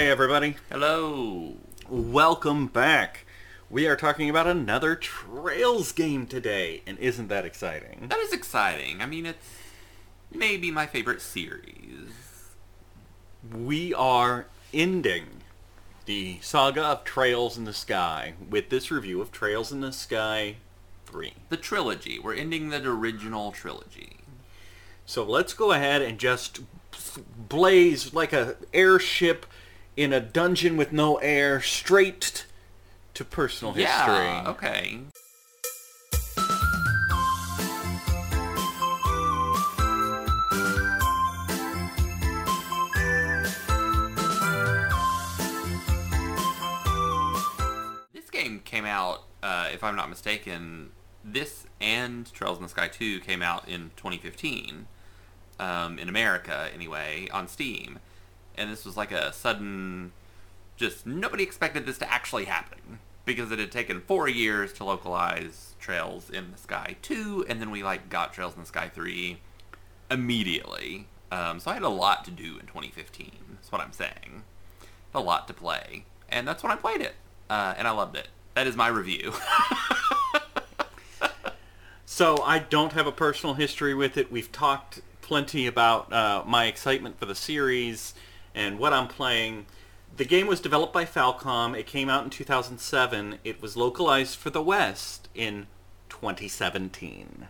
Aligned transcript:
Hey 0.00 0.08
everybody, 0.08 0.56
Hello. 0.70 1.56
welcome 1.86 2.68
back. 2.68 3.26
We 3.68 3.86
are 3.86 3.96
talking 3.96 4.30
about 4.30 4.46
another 4.46 4.96
Trails 4.96 5.92
game 5.92 6.26
today, 6.26 6.80
and 6.86 6.98
isn't 6.98 7.28
that 7.28 7.44
exciting? 7.44 8.06
That 8.08 8.18
is 8.20 8.32
exciting. 8.32 9.02
I 9.02 9.06
mean, 9.06 9.26
it's 9.26 9.46
maybe 10.32 10.70
my 10.70 10.86
favorite 10.86 11.20
series. 11.20 12.14
We 13.54 13.92
are 13.92 14.46
ending 14.72 15.42
the 16.06 16.38
saga 16.40 16.82
of 16.82 17.04
Trails 17.04 17.58
in 17.58 17.66
the 17.66 17.74
Sky 17.74 18.32
with 18.48 18.70
this 18.70 18.90
review 18.90 19.20
of 19.20 19.30
Trails 19.30 19.70
in 19.70 19.82
the 19.82 19.92
Sky 19.92 20.56
3. 21.04 21.34
The 21.50 21.58
trilogy. 21.58 22.18
We're 22.18 22.36
ending 22.36 22.70
the 22.70 22.82
original 22.88 23.52
trilogy. 23.52 24.16
So 25.04 25.24
let's 25.24 25.52
go 25.52 25.72
ahead 25.72 26.00
and 26.00 26.18
just 26.18 26.60
blaze 27.50 28.14
like 28.14 28.32
a 28.32 28.56
airship 28.72 29.44
in 29.96 30.12
a 30.12 30.20
dungeon 30.20 30.76
with 30.76 30.92
no 30.92 31.16
air 31.16 31.60
straight 31.60 32.46
to 33.14 33.24
personal 33.24 33.74
history. 33.74 33.84
Yeah. 33.84 34.44
Okay. 34.48 35.00
This 48.12 48.30
game 48.30 48.60
came 48.64 48.84
out, 48.84 49.24
uh, 49.42 49.68
if 49.72 49.82
I'm 49.82 49.96
not 49.96 50.08
mistaken, 50.08 50.90
this 51.24 51.66
and 51.80 52.30
Trails 52.32 52.58
in 52.58 52.62
the 52.62 52.68
Sky 52.68 52.88
2 52.88 53.20
came 53.20 53.42
out 53.42 53.68
in 53.68 53.90
2015, 53.96 54.86
um, 55.58 55.98
in 55.98 56.08
America 56.08 56.68
anyway, 56.72 57.28
on 57.32 57.48
Steam. 57.48 57.98
And 58.56 58.70
this 58.70 58.84
was 58.84 58.96
like 58.96 59.12
a 59.12 59.32
sudden, 59.32 60.12
just 60.76 61.06
nobody 61.06 61.42
expected 61.42 61.86
this 61.86 61.98
to 61.98 62.12
actually 62.12 62.44
happen 62.44 62.98
because 63.24 63.50
it 63.52 63.58
had 63.58 63.70
taken 63.70 64.00
four 64.00 64.28
years 64.28 64.72
to 64.74 64.84
localize 64.84 65.74
Trails 65.78 66.30
in 66.30 66.52
the 66.52 66.58
Sky 66.58 66.96
2, 67.02 67.46
and 67.48 67.60
then 67.60 67.70
we 67.70 67.82
like 67.82 68.08
got 68.08 68.32
Trails 68.32 68.54
in 68.54 68.60
the 68.60 68.66
Sky 68.66 68.90
3 68.92 69.38
immediately. 70.10 71.06
Um, 71.30 71.60
so 71.60 71.70
I 71.70 71.74
had 71.74 71.82
a 71.82 71.88
lot 71.88 72.24
to 72.24 72.30
do 72.30 72.58
in 72.58 72.66
2015. 72.66 73.30
That's 73.52 73.70
what 73.70 73.80
I'm 73.80 73.92
saying. 73.92 74.42
A 75.14 75.20
lot 75.20 75.46
to 75.48 75.54
play, 75.54 76.04
and 76.28 76.46
that's 76.46 76.62
when 76.62 76.72
I 76.72 76.76
played 76.76 77.00
it, 77.00 77.14
uh, 77.48 77.74
and 77.76 77.86
I 77.86 77.92
loved 77.92 78.16
it. 78.16 78.28
That 78.54 78.66
is 78.66 78.76
my 78.76 78.88
review. 78.88 79.32
So 82.20 82.42
I 82.42 82.58
don't 82.58 82.92
have 82.92 83.06
a 83.06 83.12
personal 83.12 83.54
history 83.54 83.94
with 83.94 84.18
it. 84.18 84.30
We've 84.30 84.52
talked 84.52 85.00
plenty 85.22 85.66
about 85.66 86.12
uh, 86.12 86.42
my 86.46 86.66
excitement 86.66 87.18
for 87.18 87.24
the 87.24 87.34
series 87.34 88.12
and 88.54 88.78
what 88.78 88.92
I'm 88.92 89.08
playing. 89.08 89.66
The 90.16 90.24
game 90.24 90.46
was 90.46 90.60
developed 90.60 90.92
by 90.92 91.04
Falcom. 91.04 91.78
It 91.78 91.86
came 91.86 92.08
out 92.08 92.24
in 92.24 92.30
2007. 92.30 93.38
It 93.44 93.62
was 93.62 93.76
localized 93.76 94.36
for 94.36 94.50
the 94.50 94.62
West 94.62 95.28
in 95.34 95.66
2017. 96.08 97.48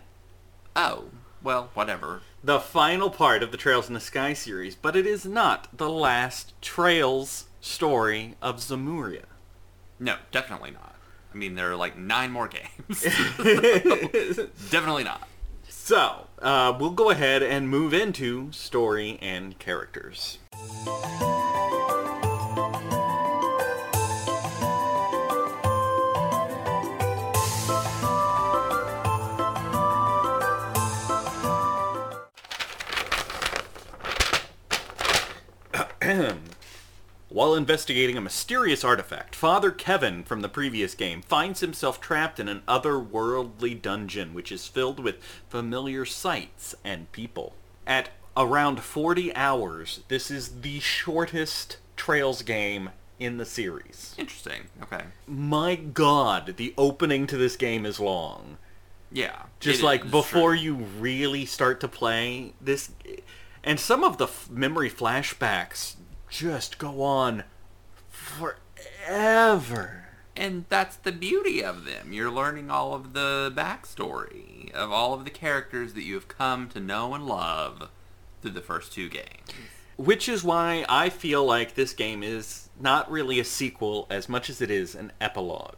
oh, 0.77 1.05
well, 1.43 1.71
whatever. 1.73 2.21
The 2.45 2.61
final 2.61 3.09
part 3.09 3.43
of 3.43 3.51
the 3.51 3.57
Trails 3.57 3.89
in 3.89 3.95
the 3.95 4.01
Sky 4.01 4.35
series, 4.35 4.75
but 4.75 4.95
it 4.95 5.07
is 5.07 5.25
not 5.25 5.69
the 5.77 5.89
last 5.89 6.53
Trails 6.61 7.47
story 7.63 8.37
of 8.43 8.57
Zemuria. 8.61 9.25
No, 9.99 10.17
definitely 10.31 10.71
not. 10.71 10.95
I 11.33 11.37
mean, 11.37 11.55
there 11.55 11.71
are 11.71 11.77
like 11.77 11.97
nine 11.97 12.31
more 12.31 12.49
games. 12.49 13.03
definitely 14.71 15.05
not. 15.05 15.29
So, 15.91 16.29
uh, 16.41 16.77
we'll 16.79 16.93
go 16.93 17.11
ahead 17.11 17.43
and 17.43 17.69
move 17.69 17.93
into 17.93 18.53
story 18.53 19.19
and 19.21 19.59
characters. 19.59 20.39
While 37.33 37.55
investigating 37.55 38.17
a 38.17 38.21
mysterious 38.21 38.83
artifact, 38.83 39.37
Father 39.37 39.71
Kevin 39.71 40.25
from 40.25 40.41
the 40.41 40.49
previous 40.49 40.97
game 40.97 41.23
finds 41.23 41.61
himself 41.61 42.01
trapped 42.01 42.41
in 42.41 42.49
an 42.49 42.63
otherworldly 42.67 43.81
dungeon 43.81 44.35
which 44.35 44.51
is 44.51 44.67
filled 44.67 44.99
with 44.99 45.23
familiar 45.49 46.05
sights 46.05 46.75
and 46.85 47.11
people. 47.13 47.55
At 47.87 48.09
around 48.37 48.81
40 48.81 49.33
hours, 49.37 50.01
this 50.09 50.29
is 50.29 50.63
the 50.63 50.81
shortest 50.81 51.77
Trails 51.95 52.43
game 52.43 52.91
in 53.21 53.37
the 53.37 53.45
series. 53.45 54.17
Interesting. 54.19 54.63
Okay. 54.83 55.05
My 55.29 55.77
god, 55.77 56.55
the 56.57 56.75
opening 56.77 57.29
to 57.29 57.37
this 57.37 57.55
game 57.55 57.87
is 57.87 58.01
long. 58.01 58.57
Yeah. 59.13 59.43
Just 59.61 59.83
it 59.83 59.85
like 59.85 60.05
is 60.05 60.11
before 60.11 60.57
true. 60.57 60.63
you 60.63 60.75
really 60.99 61.47
start 61.47 61.79
to 61.81 61.87
play 61.87 62.55
this 62.61 62.91
and 63.63 63.79
some 63.79 64.03
of 64.03 64.19
the 64.19 64.25
f- 64.25 64.49
memory 64.51 64.91
flashbacks 64.91 65.95
just 66.31 66.79
go 66.79 67.03
on 67.03 67.45
forever. 68.09 69.97
And 70.37 70.65
that's 70.69 70.97
the 70.97 71.13
beauty 71.13 71.63
of 71.63 71.85
them. 71.85 72.13
You're 72.13 72.31
learning 72.31 72.71
all 72.71 72.95
of 72.95 73.13
the 73.13 73.53
backstory 73.55 74.73
of 74.73 74.91
all 74.91 75.13
of 75.13 75.25
the 75.25 75.31
characters 75.31 75.93
that 75.95 76.05
you 76.05 76.15
have 76.15 76.29
come 76.29 76.69
to 76.71 76.81
know 76.81 77.13
and 77.15 77.27
love 77.27 77.91
through 78.41 78.53
the 78.53 78.63
first 78.63 78.93
two 78.93 79.09
games. 79.09 79.51
Which 79.97 80.29
is 80.29 80.43
why 80.43 80.87
I 80.89 81.11
feel 81.11 81.45
like 81.45 81.75
this 81.75 81.93
game 81.93 82.23
is 82.23 82.71
not 82.81 83.11
really 83.11 83.39
a 83.39 83.45
sequel 83.45 84.07
as 84.09 84.31
much 84.31 84.49
as 84.49 84.63
it 84.63 84.71
is 84.71 84.95
an 84.95 85.13
epilogue. 85.21 85.77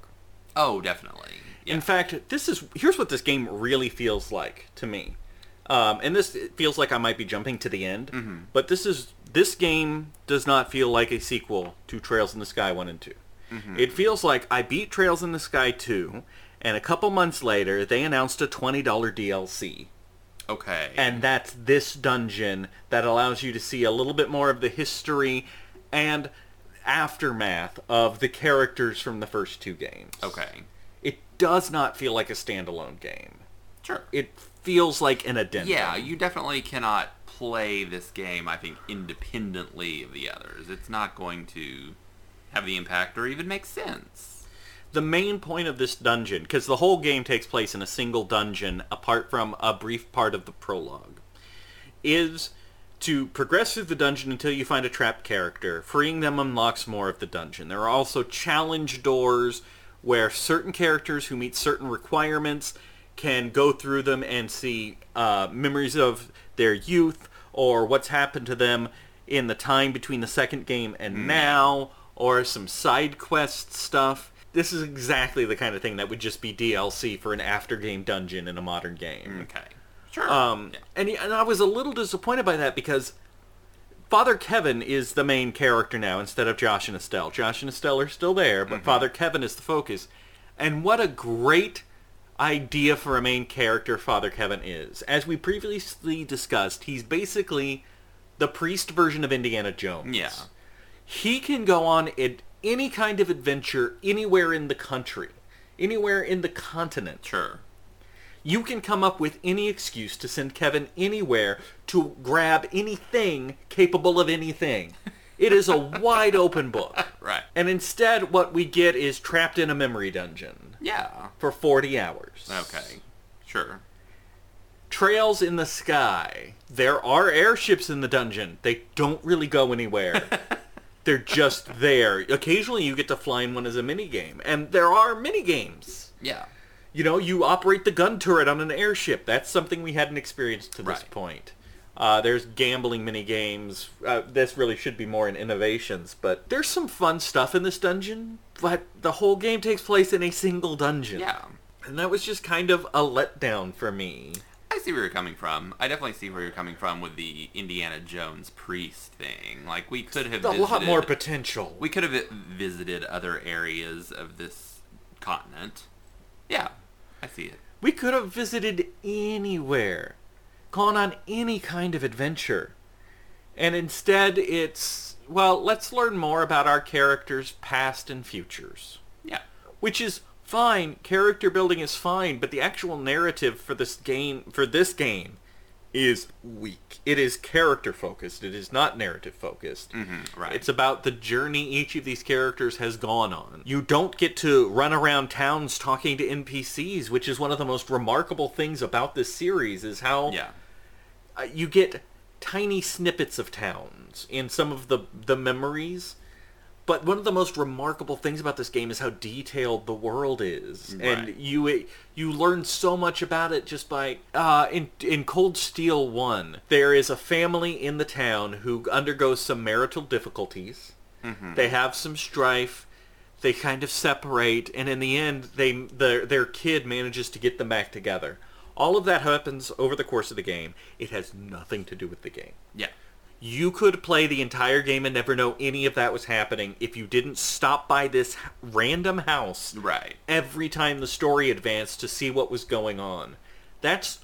Oh, 0.54 0.80
definitely. 0.80 1.30
Yeah. 1.64 1.74
In 1.74 1.80
fact, 1.80 2.28
this 2.28 2.48
is 2.48 2.62
here's 2.76 2.98
what 2.98 3.08
this 3.08 3.22
game 3.22 3.48
really 3.50 3.88
feels 3.88 4.30
like 4.30 4.66
to 4.76 4.86
me. 4.86 5.16
Um, 5.66 6.00
and 6.02 6.14
this 6.14 6.36
feels 6.56 6.76
like 6.78 6.92
I 6.92 6.98
might 6.98 7.16
be 7.18 7.24
jumping 7.24 7.58
to 7.58 7.68
the 7.68 7.84
end, 7.84 8.46
but 8.52 8.68
this 8.68 8.84
is 8.84 9.12
this 9.32 9.54
game 9.54 10.12
does 10.26 10.46
not 10.46 10.70
feel 10.70 10.88
like 10.90 11.10
a 11.10 11.20
sequel 11.20 11.74
to 11.86 12.00
Trails 12.00 12.34
in 12.34 12.40
the 12.40 12.46
Sky 12.46 12.72
1 12.72 12.88
and 12.88 13.00
2. 13.00 13.12
Mm-hmm. 13.52 13.76
It 13.78 13.92
feels 13.92 14.24
like 14.24 14.46
I 14.50 14.62
beat 14.62 14.90
Trails 14.90 15.22
in 15.22 15.32
the 15.32 15.38
Sky 15.38 15.70
2, 15.70 16.22
and 16.60 16.76
a 16.76 16.80
couple 16.80 17.10
months 17.10 17.42
later 17.42 17.84
they 17.84 18.02
announced 18.02 18.40
a 18.40 18.46
$20 18.46 18.82
DLC. 18.84 19.86
okay. 20.48 20.90
And 20.96 21.20
that's 21.22 21.52
this 21.52 21.94
dungeon 21.94 22.68
that 22.90 23.04
allows 23.04 23.42
you 23.42 23.52
to 23.52 23.60
see 23.60 23.84
a 23.84 23.90
little 23.90 24.14
bit 24.14 24.30
more 24.30 24.50
of 24.50 24.60
the 24.60 24.68
history 24.68 25.46
and 25.90 26.30
aftermath 26.84 27.78
of 27.88 28.18
the 28.18 28.28
characters 28.28 29.00
from 29.00 29.20
the 29.20 29.26
first 29.26 29.60
two 29.62 29.74
games. 29.74 30.12
okay. 30.22 30.62
It 31.02 31.18
does 31.38 31.70
not 31.70 31.96
feel 31.96 32.12
like 32.12 32.30
a 32.30 32.34
standalone 32.34 33.00
game. 33.00 33.40
Sure. 33.82 34.02
It 34.12 34.30
feels 34.62 35.00
like 35.00 35.26
an 35.26 35.36
addendum. 35.36 35.68
Yeah, 35.72 35.96
you 35.96 36.14
definitely 36.16 36.62
cannot 36.62 37.08
play 37.42 37.82
this 37.82 38.12
game, 38.12 38.46
I 38.46 38.56
think, 38.56 38.76
independently 38.86 40.04
of 40.04 40.12
the 40.12 40.30
others. 40.30 40.70
It's 40.70 40.88
not 40.88 41.16
going 41.16 41.44
to 41.46 41.96
have 42.52 42.64
the 42.64 42.76
impact 42.76 43.18
or 43.18 43.26
even 43.26 43.48
make 43.48 43.66
sense. 43.66 44.46
the 44.92 45.00
main 45.00 45.40
point 45.40 45.68
of 45.68 45.78
this 45.78 45.96
dungeon, 45.96 46.42
because 46.42 46.66
the 46.66 46.76
whole 46.76 46.98
game 46.98 47.24
takes 47.24 47.46
place 47.46 47.74
in 47.74 47.82
a 47.82 47.86
single 47.86 48.24
dungeon 48.24 48.82
apart 48.90 49.30
from 49.30 49.56
a 49.58 49.72
brief 49.72 50.12
part 50.12 50.34
of 50.34 50.44
the 50.44 50.52
prologue, 50.52 51.20
is 52.04 52.50
to 53.00 53.26
progress 53.28 53.74
through 53.74 53.84
the 53.84 53.96
dungeon 53.96 54.30
until 54.30 54.52
you 54.52 54.64
find 54.64 54.86
a 54.86 54.90
trapped 54.90 55.24
character. 55.24 55.82
Freeing 55.82 56.20
them 56.20 56.38
unlocks 56.38 56.86
more 56.86 57.08
of 57.08 57.18
the 57.18 57.26
dungeon. 57.26 57.68
There 57.68 57.80
are 57.80 57.88
also 57.88 58.22
challenge 58.22 59.02
doors 59.02 59.62
where 60.02 60.30
certain 60.30 60.72
characters 60.72 61.26
who 61.26 61.36
meet 61.36 61.56
certain 61.56 61.88
requirements 61.88 62.74
can 63.16 63.50
go 63.50 63.72
through 63.72 64.02
them 64.02 64.22
and 64.22 64.50
see 64.50 64.98
uh, 65.16 65.48
memories 65.50 65.96
of 65.96 66.30
their 66.56 66.74
youth 66.74 67.28
or 67.52 67.84
what's 67.84 68.08
happened 68.08 68.46
to 68.46 68.54
them 68.54 68.88
in 69.26 69.46
the 69.46 69.54
time 69.54 69.92
between 69.92 70.20
the 70.20 70.26
second 70.26 70.66
game 70.66 70.96
and 70.98 71.16
hmm. 71.16 71.26
now, 71.26 71.90
or 72.16 72.44
some 72.44 72.68
side 72.68 73.18
quest 73.18 73.72
stuff. 73.72 74.32
This 74.52 74.72
is 74.72 74.82
exactly 74.82 75.44
the 75.44 75.56
kind 75.56 75.74
of 75.74 75.80
thing 75.80 75.96
that 75.96 76.08
would 76.10 76.20
just 76.20 76.42
be 76.42 76.52
DLC 76.52 77.18
for 77.18 77.32
an 77.32 77.40
after 77.40 77.76
game 77.76 78.02
dungeon 78.02 78.46
in 78.48 78.58
a 78.58 78.62
modern 78.62 78.96
game. 78.96 79.30
Hmm. 79.30 79.40
Okay. 79.42 79.64
Sure. 80.10 80.30
Um, 80.30 80.72
Yeah. 80.72 80.80
and, 80.96 81.08
and 81.08 81.32
I 81.32 81.42
was 81.42 81.58
a 81.58 81.64
little 81.64 81.92
disappointed 81.92 82.44
by 82.44 82.56
that 82.56 82.74
because 82.74 83.14
Father 84.10 84.36
Kevin 84.36 84.82
is 84.82 85.14
the 85.14 85.24
main 85.24 85.52
character 85.52 85.98
now 85.98 86.20
instead 86.20 86.46
of 86.46 86.58
Josh 86.58 86.86
and 86.86 86.96
Estelle. 86.96 87.30
Josh 87.30 87.62
and 87.62 87.70
Estelle 87.70 87.98
are 87.98 88.08
still 88.08 88.34
there, 88.34 88.66
but 88.66 88.76
mm-hmm. 88.76 88.84
Father 88.84 89.08
Kevin 89.08 89.42
is 89.42 89.56
the 89.56 89.62
focus. 89.62 90.08
And 90.58 90.84
what 90.84 91.00
a 91.00 91.08
great 91.08 91.82
idea 92.42 92.96
for 92.96 93.16
a 93.16 93.22
main 93.22 93.46
character 93.46 93.96
Father 93.96 94.28
Kevin 94.28 94.60
is. 94.64 95.02
As 95.02 95.26
we 95.26 95.36
previously 95.36 96.24
discussed, 96.24 96.84
he's 96.84 97.04
basically 97.04 97.84
the 98.38 98.48
priest 98.48 98.90
version 98.90 99.22
of 99.22 99.32
Indiana 99.32 99.70
Jones. 99.70 100.16
Yeah. 100.16 100.32
He 101.04 101.38
can 101.38 101.64
go 101.64 101.84
on 101.86 102.10
it, 102.16 102.42
any 102.64 102.90
kind 102.90 103.20
of 103.20 103.30
adventure 103.30 103.96
anywhere 104.02 104.52
in 104.52 104.66
the 104.66 104.74
country, 104.74 105.28
anywhere 105.78 106.20
in 106.20 106.40
the 106.40 106.48
continent. 106.48 107.24
Sure. 107.24 107.60
You 108.42 108.64
can 108.64 108.80
come 108.80 109.04
up 109.04 109.20
with 109.20 109.38
any 109.44 109.68
excuse 109.68 110.16
to 110.16 110.26
send 110.26 110.52
Kevin 110.52 110.88
anywhere 110.96 111.60
to 111.86 112.16
grab 112.24 112.66
anything 112.72 113.56
capable 113.68 114.18
of 114.18 114.28
anything. 114.28 114.94
It 115.38 115.52
is 115.52 115.68
a 115.68 115.78
wide 116.00 116.34
open 116.34 116.70
book. 116.70 117.06
Right. 117.20 117.44
And 117.54 117.68
instead, 117.68 118.32
what 118.32 118.52
we 118.52 118.64
get 118.64 118.96
is 118.96 119.20
trapped 119.20 119.60
in 119.60 119.70
a 119.70 119.76
memory 119.76 120.10
dungeon 120.10 120.71
Yeah. 120.82 121.28
for 121.38 121.50
40 121.52 121.98
hours. 121.98 122.50
Okay. 122.50 123.00
Sure. 123.46 123.80
Trails 124.90 125.40
in 125.40 125.56
the 125.56 125.66
sky. 125.66 126.54
There 126.68 127.02
are 127.04 127.30
airships 127.30 127.88
in 127.88 128.00
the 128.02 128.08
dungeon. 128.08 128.58
They 128.62 128.82
don't 128.94 129.24
really 129.24 129.46
go 129.46 129.72
anywhere. 129.72 130.22
They're 131.04 131.18
just 131.18 131.80
there. 131.80 132.18
Occasionally 132.20 132.84
you 132.84 132.94
get 132.94 133.08
to 133.08 133.16
fly 133.16 133.42
in 133.42 133.54
one 133.54 133.66
as 133.66 133.76
a 133.76 133.82
mini 133.82 134.06
game, 134.06 134.40
And 134.44 134.70
there 134.72 134.92
are 134.92 135.14
mini 135.18 135.42
games. 135.42 136.12
Yeah. 136.20 136.44
You 136.92 137.04
know, 137.04 137.16
you 137.18 137.42
operate 137.42 137.84
the 137.86 137.90
gun 137.90 138.18
turret 138.18 138.48
on 138.48 138.60
an 138.60 138.70
airship. 138.70 139.24
That's 139.24 139.48
something 139.48 139.82
we 139.82 139.94
hadn't 139.94 140.18
experienced 140.18 140.72
to 140.72 140.82
this 140.82 140.86
Right. 141.00 141.10
point. 141.10 141.52
Uh, 141.96 142.20
there's 142.20 142.44
gambling 142.46 143.04
mini 143.04 143.22
games. 143.24 143.88
Uh, 144.06 144.22
this 144.26 144.56
really 144.58 144.76
should 144.76 144.96
be 144.96 145.06
more 145.06 145.28
in 145.28 145.36
innovations, 145.36 146.16
but 146.20 146.48
there's 146.50 146.68
some 146.68 146.88
fun 146.88 147.18
stuff 147.20 147.54
in 147.54 147.62
this 147.62 147.78
dungeon. 147.78 148.38
But 148.62 148.86
the 149.02 149.12
whole 149.12 149.34
game 149.36 149.60
takes 149.60 149.82
place 149.82 150.12
in 150.12 150.22
a 150.22 150.30
single 150.30 150.76
dungeon, 150.76 151.18
Yeah. 151.20 151.44
and 151.84 151.98
that 151.98 152.08
was 152.10 152.22
just 152.24 152.44
kind 152.44 152.70
of 152.70 152.84
a 152.94 153.00
letdown 153.00 153.74
for 153.74 153.90
me. 153.90 154.34
I 154.70 154.78
see 154.78 154.92
where 154.92 155.02
you're 155.02 155.10
coming 155.10 155.34
from. 155.34 155.74
I 155.80 155.88
definitely 155.88 156.12
see 156.14 156.30
where 156.30 156.42
you're 156.42 156.52
coming 156.52 156.76
from 156.76 157.00
with 157.00 157.16
the 157.16 157.50
Indiana 157.54 157.98
Jones 157.98 158.50
priest 158.50 159.12
thing. 159.14 159.66
Like 159.66 159.90
we 159.90 160.04
could 160.04 160.26
have 160.26 160.44
A 160.44 160.50
lot 160.52 160.84
more 160.84 161.02
potential. 161.02 161.76
We 161.78 161.88
could 161.88 162.04
have 162.04 162.28
visited 162.30 163.02
other 163.04 163.40
areas 163.44 164.12
of 164.12 164.38
this 164.38 164.80
continent. 165.20 165.88
Yeah, 166.48 166.68
I 167.20 167.26
see 167.26 167.46
it. 167.46 167.58
We 167.80 167.90
could 167.90 168.14
have 168.14 168.32
visited 168.32 168.86
anywhere, 169.02 170.14
gone 170.70 170.96
on 170.96 171.16
any 171.26 171.58
kind 171.58 171.96
of 171.96 172.04
adventure. 172.04 172.74
And 173.56 173.74
instead 173.74 174.38
it's, 174.38 175.16
well, 175.28 175.62
let's 175.62 175.92
learn 175.92 176.16
more 176.16 176.42
about 176.42 176.66
our 176.66 176.80
characters' 176.80 177.52
past 177.60 178.10
and 178.10 178.24
futures. 178.26 178.98
Yeah. 179.24 179.40
Which 179.80 180.00
is 180.00 180.20
fine, 180.44 180.96
character 181.02 181.50
building 181.50 181.80
is 181.80 181.94
fine, 181.94 182.38
but 182.38 182.50
the 182.50 182.60
actual 182.60 182.96
narrative 182.96 183.60
for 183.60 183.74
this 183.74 183.96
game 183.96 184.44
for 184.52 184.66
this 184.66 184.92
game 184.92 185.36
is 185.94 186.28
weak. 186.42 187.00
It 187.04 187.18
is 187.18 187.36
character 187.36 187.92
focused. 187.92 188.42
It 188.42 188.54
is 188.54 188.72
not 188.72 188.96
narrative 188.96 189.34
focused. 189.34 189.92
Mhm, 189.92 190.34
right. 190.34 190.54
It's 190.54 190.68
about 190.68 191.02
the 191.02 191.10
journey 191.10 191.68
each 191.68 191.94
of 191.96 192.04
these 192.04 192.22
characters 192.22 192.78
has 192.78 192.96
gone 192.96 193.34
on. 193.34 193.60
You 193.66 193.82
don't 193.82 194.16
get 194.16 194.34
to 194.38 194.68
run 194.70 194.94
around 194.94 195.28
towns 195.30 195.78
talking 195.78 196.16
to 196.16 196.26
NPCs, 196.26 197.10
which 197.10 197.28
is 197.28 197.38
one 197.38 197.52
of 197.52 197.58
the 197.58 197.66
most 197.66 197.90
remarkable 197.90 198.48
things 198.48 198.80
about 198.80 199.14
this 199.14 199.34
series 199.34 199.84
is 199.84 200.00
how 200.00 200.30
Yeah. 200.32 200.48
uh, 201.36 201.42
you 201.52 201.68
get 201.68 202.00
tiny 202.42 202.80
snippets 202.82 203.38
of 203.38 203.50
towns 203.50 204.26
in 204.28 204.48
some 204.50 204.70
of 204.72 204.88
the 204.88 204.98
the 205.26 205.36
memories. 205.36 206.16
But 206.84 207.04
one 207.04 207.16
of 207.16 207.22
the 207.22 207.30
most 207.30 207.56
remarkable 207.56 208.16
things 208.16 208.40
about 208.40 208.56
this 208.56 208.68
game 208.68 208.90
is 208.90 208.98
how 208.98 209.10
detailed 209.10 209.86
the 209.86 209.94
world 209.94 210.40
is, 210.42 210.96
Right. 210.98 211.18
and 211.28 211.36
you 211.40 211.86
you 212.16 212.32
learn 212.32 212.64
so 212.64 212.96
much 212.96 213.22
about 213.22 213.52
it 213.52 213.66
just 213.66 213.88
by 213.88 214.18
uh, 214.34 214.66
in 214.72 214.90
in 215.00 215.22
Cold 215.24 215.56
Steel 215.56 216.08
One. 216.08 216.58
There 216.68 216.92
is 216.92 217.08
a 217.08 217.16
family 217.16 217.72
in 217.72 217.98
the 217.98 218.04
town 218.04 218.52
who 218.64 218.84
undergoes 218.90 219.40
some 219.40 219.62
marital 219.62 220.02
difficulties. 220.02 220.92
They 221.54 221.68
have 221.68 221.94
some 221.94 222.16
strife. 222.16 222.84
They 223.42 223.52
kind 223.52 223.84
of 223.84 223.90
separate, 223.90 224.68
and 224.74 224.88
in 224.88 224.98
the 224.98 225.16
end, 225.16 225.50
they 225.54 225.70
their 225.72 226.26
their 226.26 226.44
kid 226.46 226.84
manages 226.84 227.30
to 227.30 227.38
get 227.38 227.58
them 227.58 227.68
back 227.68 227.92
together. 227.92 228.38
All 228.76 228.96
of 228.96 229.04
that 229.04 229.22
happens 229.22 229.70
over 229.78 229.94
the 229.94 230.04
course 230.04 230.30
of 230.30 230.36
the 230.36 230.42
game. 230.42 230.74
It 230.98 231.10
has 231.10 231.34
nothing 231.34 231.84
to 231.86 231.94
do 231.96 232.08
with 232.08 232.22
the 232.22 232.30
game. 232.30 232.52
Yeah. 232.74 232.88
You 233.40 233.70
could 233.72 234.02
play 234.04 234.26
the 234.28 234.40
entire 234.40 234.82
game 234.82 235.04
and 235.04 235.12
never 235.14 235.34
know 235.34 235.56
any 235.58 235.84
of 235.84 235.94
that 235.94 236.12
was 236.12 236.26
happening 236.26 236.76
if 236.78 236.96
you 236.96 237.06
didn't 237.08 237.38
stop 237.38 237.88
by 237.88 238.06
this 238.08 238.36
random 238.62 239.18
house 239.18 239.74
Right. 239.76 240.14
every 240.28 240.68
time 240.68 241.00
the 241.00 241.06
story 241.08 241.50
advanced 241.50 241.98
to 242.00 242.08
see 242.08 242.30
what 242.30 242.52
was 242.52 242.64
going 242.64 243.00
on. 243.00 243.36
That's 243.80 244.20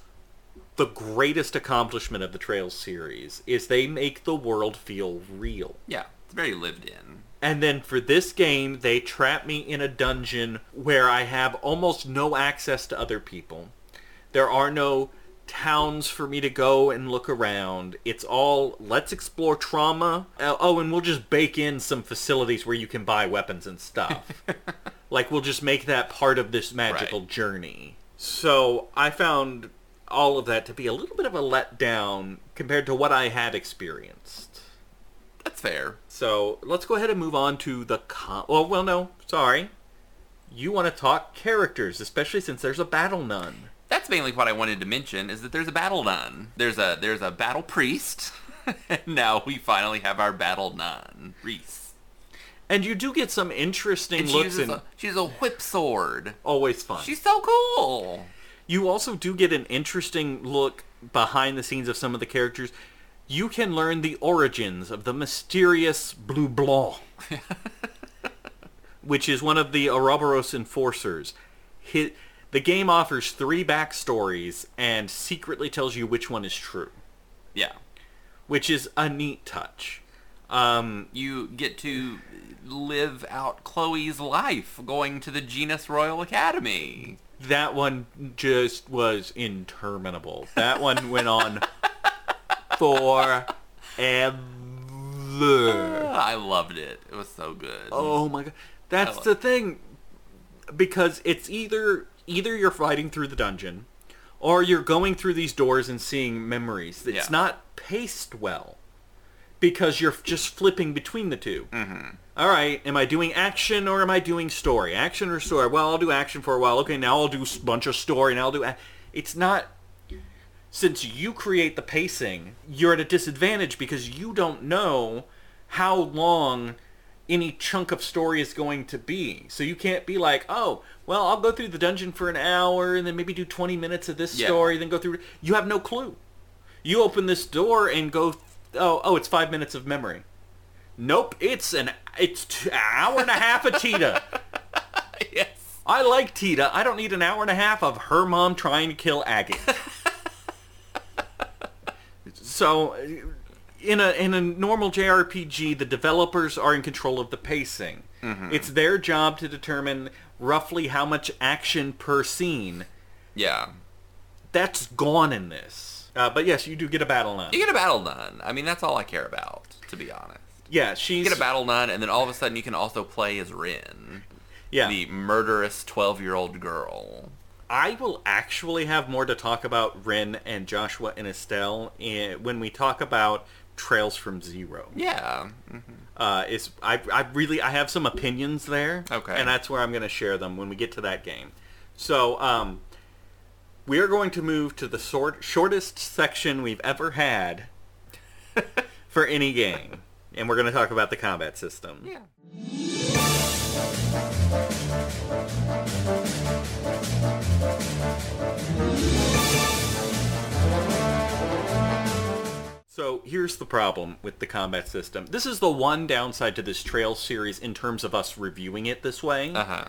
the 0.77 0.85
greatest 0.87 1.53
accomplishment 1.55 2.23
of 2.23 2.31
the 2.31 2.37
Trails 2.37 2.73
series 2.73 3.43
is 3.45 3.67
they 3.67 3.87
make 3.87 4.23
the 4.23 4.35
world 4.35 4.77
feel 4.77 5.21
real. 5.29 5.75
Yeah. 5.85 6.05
It's 6.25 6.33
very 6.33 6.53
lived 6.53 6.85
in. 6.85 7.23
And 7.41 7.61
then 7.61 7.81
for 7.81 7.99
this 7.99 8.31
game, 8.31 8.79
they 8.79 8.99
trap 9.01 9.45
me 9.45 9.57
in 9.59 9.81
a 9.81 9.87
dungeon 9.89 10.59
where 10.71 11.09
I 11.09 11.23
have 11.23 11.55
almost 11.55 12.07
no 12.07 12.37
access 12.37 12.87
to 12.87 12.99
other 12.99 13.19
people. 13.19 13.69
There 14.31 14.49
are 14.49 14.71
no 14.71 15.09
towns 15.47 16.07
for 16.07 16.27
me 16.27 16.39
to 16.41 16.49
go 16.49 16.91
and 16.91 17.09
look 17.09 17.27
around. 17.27 17.95
It's 18.05 18.23
all, 18.23 18.75
let's 18.79 19.11
explore 19.11 19.55
trauma. 19.55 20.27
Uh, 20.39 20.55
Oh, 20.59 20.79
and 20.79 20.91
we'll 20.91 21.01
just 21.01 21.29
bake 21.29 21.57
in 21.57 21.79
some 21.79 22.03
facilities 22.03 22.65
where 22.65 22.75
you 22.75 22.85
can 22.87 23.03
buy 23.03 23.25
weapons 23.25 23.65
and 23.65 23.79
stuff. 23.79 24.43
like, 25.09 25.31
we'll 25.31 25.41
just 25.41 25.63
make 25.63 25.85
that 25.85 26.09
part 26.09 26.37
of 26.37 26.51
this 26.51 26.71
magical 26.73 27.21
Right. 27.21 27.29
journey. 27.29 27.95
So 28.17 28.89
I 28.95 29.09
found 29.09 29.71
all 30.07 30.37
of 30.37 30.45
that 30.45 30.65
to 30.67 30.73
be 30.73 30.85
a 30.85 30.93
little 30.93 31.15
bit 31.15 31.25
of 31.25 31.33
a 31.33 31.41
letdown 31.41 32.37
compared 32.53 32.85
to 32.85 32.93
what 32.93 33.11
I 33.11 33.29
had 33.29 33.55
experienced. 33.55 34.61
That's 35.43 35.61
fair. 35.61 35.95
So 36.07 36.59
let's 36.61 36.85
go 36.85 36.95
ahead 36.95 37.09
and 37.09 37.19
move 37.19 37.33
on 37.33 37.57
to 37.59 37.83
the 37.85 37.99
com. 37.99 38.45
Oh 38.49 38.67
well, 38.67 38.83
no, 38.83 39.09
sorry. 39.25 39.69
You 40.53 40.71
want 40.71 40.93
to 40.93 40.99
talk 40.99 41.33
characters, 41.33 42.01
especially 42.01 42.41
since 42.41 42.61
there's 42.61 42.79
a 42.79 42.85
battle 42.85 43.23
nun. 43.23 43.68
That's 44.09 44.17
mainly 44.17 44.31
what 44.31 44.47
I 44.47 44.53
wanted 44.53 44.79
to 44.79 44.87
mention 44.87 45.29
is 45.29 45.43
that 45.43 45.51
there's 45.51 45.67
a 45.67 45.71
battle 45.71 46.03
nun. 46.03 46.51
There's 46.57 46.79
a 46.79 46.97
there's 46.99 47.21
a 47.21 47.29
battle 47.29 47.61
priest. 47.61 48.33
and 48.89 49.01
now 49.05 49.43
we 49.45 49.59
finally 49.59 49.99
have 49.99 50.19
our 50.19 50.33
battle 50.33 50.75
nun, 50.75 51.35
Ries. 51.43 51.93
And 52.67 52.83
you 52.83 52.95
do 52.95 53.13
get 53.13 53.29
some 53.29 53.51
interesting 53.51 54.21
And 54.21 54.31
looks 54.31 54.57
and 54.57 54.71
a, 54.71 54.81
she 54.97 55.07
uses 55.07 55.21
a 55.21 55.27
whip 55.27 55.61
sword. 55.61 56.33
always 56.43 56.81
fun. 56.81 57.03
She's 57.03 57.21
so 57.21 57.39
cool. 57.41 58.25
You 58.65 58.89
also 58.89 59.15
do 59.15 59.35
get 59.35 59.53
an 59.53 59.65
interesting 59.65 60.41
look 60.43 60.85
behind 61.13 61.55
the 61.55 61.63
scenes 61.63 61.87
of 61.87 61.95
some 61.95 62.15
of 62.15 62.19
the 62.19 62.25
characters. 62.25 62.71
You 63.27 63.47
can 63.47 63.75
learn 63.75 64.01
the 64.01 64.15
origins 64.15 64.89
of 64.89 65.03
the 65.03 65.13
mysterious 65.13 66.15
Bleublanc, 66.15 66.97
which 69.03 69.29
is 69.29 69.43
one 69.43 69.59
of 69.59 69.71
the 69.71 69.87
Ouroboros 69.87 70.55
enforcers. 70.55 71.35
Hi 71.93 72.11
the 72.51 72.59
game 72.59 72.89
offers 72.89 73.31
three 73.31 73.63
backstories 73.63 74.65
and 74.77 75.09
secretly 75.09 75.69
tells 75.69 75.95
you 75.95 76.05
which 76.07 76.29
one 76.29 76.43
is 76.45 76.55
true, 76.55 76.89
Yeah. 77.53 77.73
which 78.47 78.69
is 78.69 78.89
a 78.97 79.07
neat 79.09 79.45
touch. 79.45 80.01
Um, 80.49 81.07
You 81.13 81.47
get 81.47 81.77
to 81.79 82.19
live 82.65 83.23
out 83.29 83.63
Kloe's 83.63 84.19
life 84.19 84.79
going 84.85 85.19
to 85.21 85.31
the 85.31 85.41
Jenis 85.41 85.89
Royal 85.89 86.21
Academy. 86.21 87.17
that 87.39 87.73
one 87.73 88.05
just 88.35 88.89
was 88.89 89.31
interminable. 89.35 90.47
That 90.55 90.81
one 90.81 91.09
went 91.09 91.27
on 91.27 91.61
forever. 92.77 93.45
I 95.41 96.35
loved 96.35 96.77
it. 96.77 97.01
It 97.11 97.15
was 97.15 97.29
so 97.29 97.53
good. 97.53 97.89
Oh 97.91 98.27
my 98.29 98.43
god. 98.43 98.53
That's 98.89 99.19
the 99.19 99.35
thing. 99.35 99.79
Because 100.75 101.21
it's 101.23 101.49
either 101.49 102.07
either 102.29 102.55
you're 102.55 102.71
fighting 102.71 103.09
through 103.09 103.27
the 103.27 103.35
dungeon 103.35 103.85
or 104.39 104.61
you're 104.63 104.81
going 104.83 105.15
through 105.15 105.33
these 105.33 105.51
doors 105.51 105.89
and 105.89 105.99
seeing 105.99 106.47
memories. 106.47 107.05
It's 107.05 107.15
Yeah. 107.25 107.25
not 107.29 107.75
paced 107.75 108.35
well. 108.35 108.77
Because 109.59 109.99
you're 109.99 110.15
just 110.23 110.55
flipping 110.55 110.93
between 110.93 111.29
the 111.29 111.35
2 111.35 111.67
Mm-hmm. 111.73 112.15
All 112.37 112.47
right, 112.47 112.81
am 112.85 112.95
I 112.95 113.03
doing 113.03 113.33
action 113.33 113.85
or 113.89 114.01
am 114.01 114.09
I 114.09 114.21
doing 114.21 114.49
story? 114.49 114.95
Action 114.95 115.29
or 115.29 115.41
story? 115.41 115.67
Well, 115.67 115.89
I'll 115.89 115.97
do 115.97 116.11
action 116.11 116.41
for 116.41 116.55
a 116.55 116.59
while. 116.59 116.79
Okay, 116.79 116.95
now 116.95 117.17
I'll 117.17 117.27
do 117.27 117.43
a 117.43 117.59
bunch 117.65 117.85
of 117.85 117.97
story 117.97 118.31
and 118.31 118.39
I'll 118.39 118.53
do. 118.53 118.63
A- 118.63 118.77
it's 119.11 119.35
not. 119.35 119.65
Since 120.71 121.03
you 121.03 121.33
create 121.33 121.75
the 121.75 121.81
pacing, 121.81 122.55
you're 122.69 122.93
at 122.93 122.99
a 123.01 123.03
disadvantage 123.03 123.77
because 123.77 124.17
you 124.17 124.31
don't 124.33 124.63
know 124.63 125.25
how 125.67 125.95
long 125.95 126.75
any 127.29 127.51
chunk 127.51 127.91
of 127.91 128.03
story 128.03 128.41
is 128.41 128.53
going 128.53 128.85
to 128.85 128.97
be. 128.97 129.45
So 129.47 129.63
you 129.63 129.75
can't 129.75 130.05
be 130.05 130.17
like, 130.17 130.45
oh, 130.49 130.81
well, 131.05 131.27
I'll 131.27 131.39
go 131.39 131.51
through 131.51 131.67
the 131.69 131.77
dungeon 131.77 132.11
for 132.11 132.29
an 132.29 132.35
hour 132.35 132.95
and 132.95 133.05
then 133.05 133.15
maybe 133.15 133.33
do 133.33 133.45
20 133.45 133.77
minutes 133.77 134.09
of 134.09 134.17
this 134.17 134.37
Yeah. 134.39 134.47
story, 134.47 134.77
then 134.77 134.89
go 134.89 134.97
through. 134.97 135.19
You 135.41 135.53
have 135.53 135.67
no 135.67 135.79
clue. 135.79 136.15
You 136.83 137.03
open 137.03 137.27
this 137.27 137.45
door 137.45 137.87
and 137.87 138.11
go, 138.11 138.35
oh, 138.73 139.01
oh, 139.03 139.15
it's 139.15 139.27
five 139.27 139.51
minutes 139.51 139.75
of 139.75 139.85
memory. 139.85 140.23
Nope, 140.97 141.35
it's 141.39 141.73
an 141.73 141.91
it's 142.17 142.45
t- 142.45 142.69
an 142.69 142.79
hour 142.93 143.21
and 143.21 143.29
a 143.29 143.33
half 143.33 143.63
of 143.65 143.79
Tita. 143.79 144.21
yes. 145.31 145.47
I 145.85 146.01
like 146.01 146.33
Tita. 146.33 146.75
I 146.75 146.83
don't 146.83 146.97
need 146.97 147.13
an 147.13 147.21
hour 147.21 147.41
and 147.41 147.49
a 147.49 147.55
half 147.55 147.81
of 147.83 147.97
her 147.97 148.25
mom 148.25 148.55
trying 148.55 148.89
to 148.89 148.95
kill 148.95 149.23
Aggie. 149.25 149.55
so, 152.33 152.95
in 153.81 153.99
a 153.99 154.11
in 154.11 154.33
a 154.33 154.41
normal 154.41 154.91
JRPG, 154.91 155.77
the 155.77 155.85
developers 155.85 156.57
are 156.57 156.73
in 156.73 156.81
control 156.81 157.19
of 157.19 157.29
the 157.29 157.37
pacing. 157.37 158.03
It's 158.21 158.71
their 158.71 158.97
job 158.97 159.37
to 159.39 159.47
determine 159.47 160.09
roughly 160.39 160.87
how 160.87 161.05
much 161.05 161.31
action 161.39 161.93
per 161.93 162.23
scene. 162.23 162.85
Yeah. 163.33 163.69
That's 164.51 164.87
gone 164.87 165.31
in 165.31 165.47
this. 165.49 166.11
Uh, 166.15 166.29
but 166.29 166.45
yes, 166.45 166.67
you 166.67 166.75
do 166.75 166.89
get 166.89 167.01
a 167.01 167.05
battle 167.05 167.37
nun. 167.37 167.51
You 167.53 167.59
get 167.59 167.69
a 167.69 167.73
battle 167.73 168.01
nun. 168.01 168.41
I 168.43 168.51
mean, 168.51 168.65
that's 168.65 168.83
all 168.83 168.97
I 168.97 169.03
care 169.03 169.25
about, 169.25 169.77
to 169.87 169.95
be 169.95 170.11
honest. 170.11 170.39
Yeah, 170.69 170.89
You 170.91 170.95
she's 170.97 171.27
get 171.27 171.37
a 171.37 171.39
battle 171.39 171.63
nun, 171.63 171.89
and 171.89 172.01
then 172.03 172.09
all 172.09 172.23
of 172.23 172.29
a 172.29 172.33
sudden 172.33 172.57
you 172.57 172.63
can 172.63 172.75
also 172.75 173.03
play 173.05 173.39
as 173.39 173.53
Rin, 173.53 174.23
yeah. 174.69 174.89
the 174.89 175.05
murderous 175.05 175.85
12-year-old 175.85 176.59
girl. 176.59 177.31
I 177.69 177.91
will 177.91 178.21
actually 178.25 178.85
have 178.85 179.07
more 179.07 179.25
to 179.25 179.35
talk 179.35 179.63
about 179.63 180.05
Ren 180.05 180.39
and 180.45 180.67
Joshua 180.67 181.13
and 181.15 181.27
Estelle 181.27 181.93
in, 181.99 182.43
when 182.43 182.59
we 182.59 182.69
talk 182.69 182.99
about 182.99 183.45
Trails 183.79 184.17
from 184.17 184.41
Zero. 184.41 184.89
Yeah. 184.93 185.47
Uh, 186.17 186.43
is 186.49 186.71
I, 186.83 186.99
I 187.13 187.21
really 187.33 187.61
I 187.61 187.69
have 187.69 187.89
some 187.89 188.05
opinions 188.05 188.65
there. 188.65 189.05
Okay. 189.09 189.33
And 189.33 189.47
that's 189.47 189.69
where 189.69 189.79
I'm 189.81 189.91
going 189.91 190.03
to 190.03 190.09
share 190.09 190.37
them 190.37 190.57
when 190.57 190.67
we 190.67 190.75
get 190.75 190.91
to 190.93 191.01
that 191.01 191.23
game. 191.23 191.53
So 191.95 192.37
um, 192.41 192.81
we 193.87 193.99
are 193.99 194.07
going 194.07 194.31
to 194.31 194.41
move 194.41 194.75
to 194.75 194.87
the 194.87 194.99
sort, 194.99 195.45
shortest 195.45 195.97
section 195.97 196.61
we've 196.61 196.81
ever 196.83 197.11
had 197.11 197.67
for 199.07 199.25
any 199.25 199.53
game, 199.53 200.01
and 200.35 200.49
we're 200.49 200.55
going 200.55 200.67
to 200.67 200.73
talk 200.73 200.91
about 200.91 201.09
the 201.09 201.15
combat 201.15 201.57
system. 201.57 202.05
Yeah. 202.05 202.19
So 212.99 213.21
here's 213.23 213.55
the 213.55 213.65
problem 213.65 214.17
with 214.21 214.39
the 214.39 214.45
combat 214.45 214.89
system. 214.89 215.27
This 215.27 215.45
is 215.45 215.59
the 215.59 215.71
one 215.71 216.05
downside 216.05 216.53
to 216.57 216.61
this 216.61 216.83
Trail 216.83 217.15
series 217.15 217.57
in 217.57 217.73
terms 217.73 218.03
of 218.03 218.13
us 218.13 218.37
reviewing 218.37 218.87
it 218.87 219.03
this 219.03 219.23
way. 219.23 219.53
Uh-huh. 219.53 219.85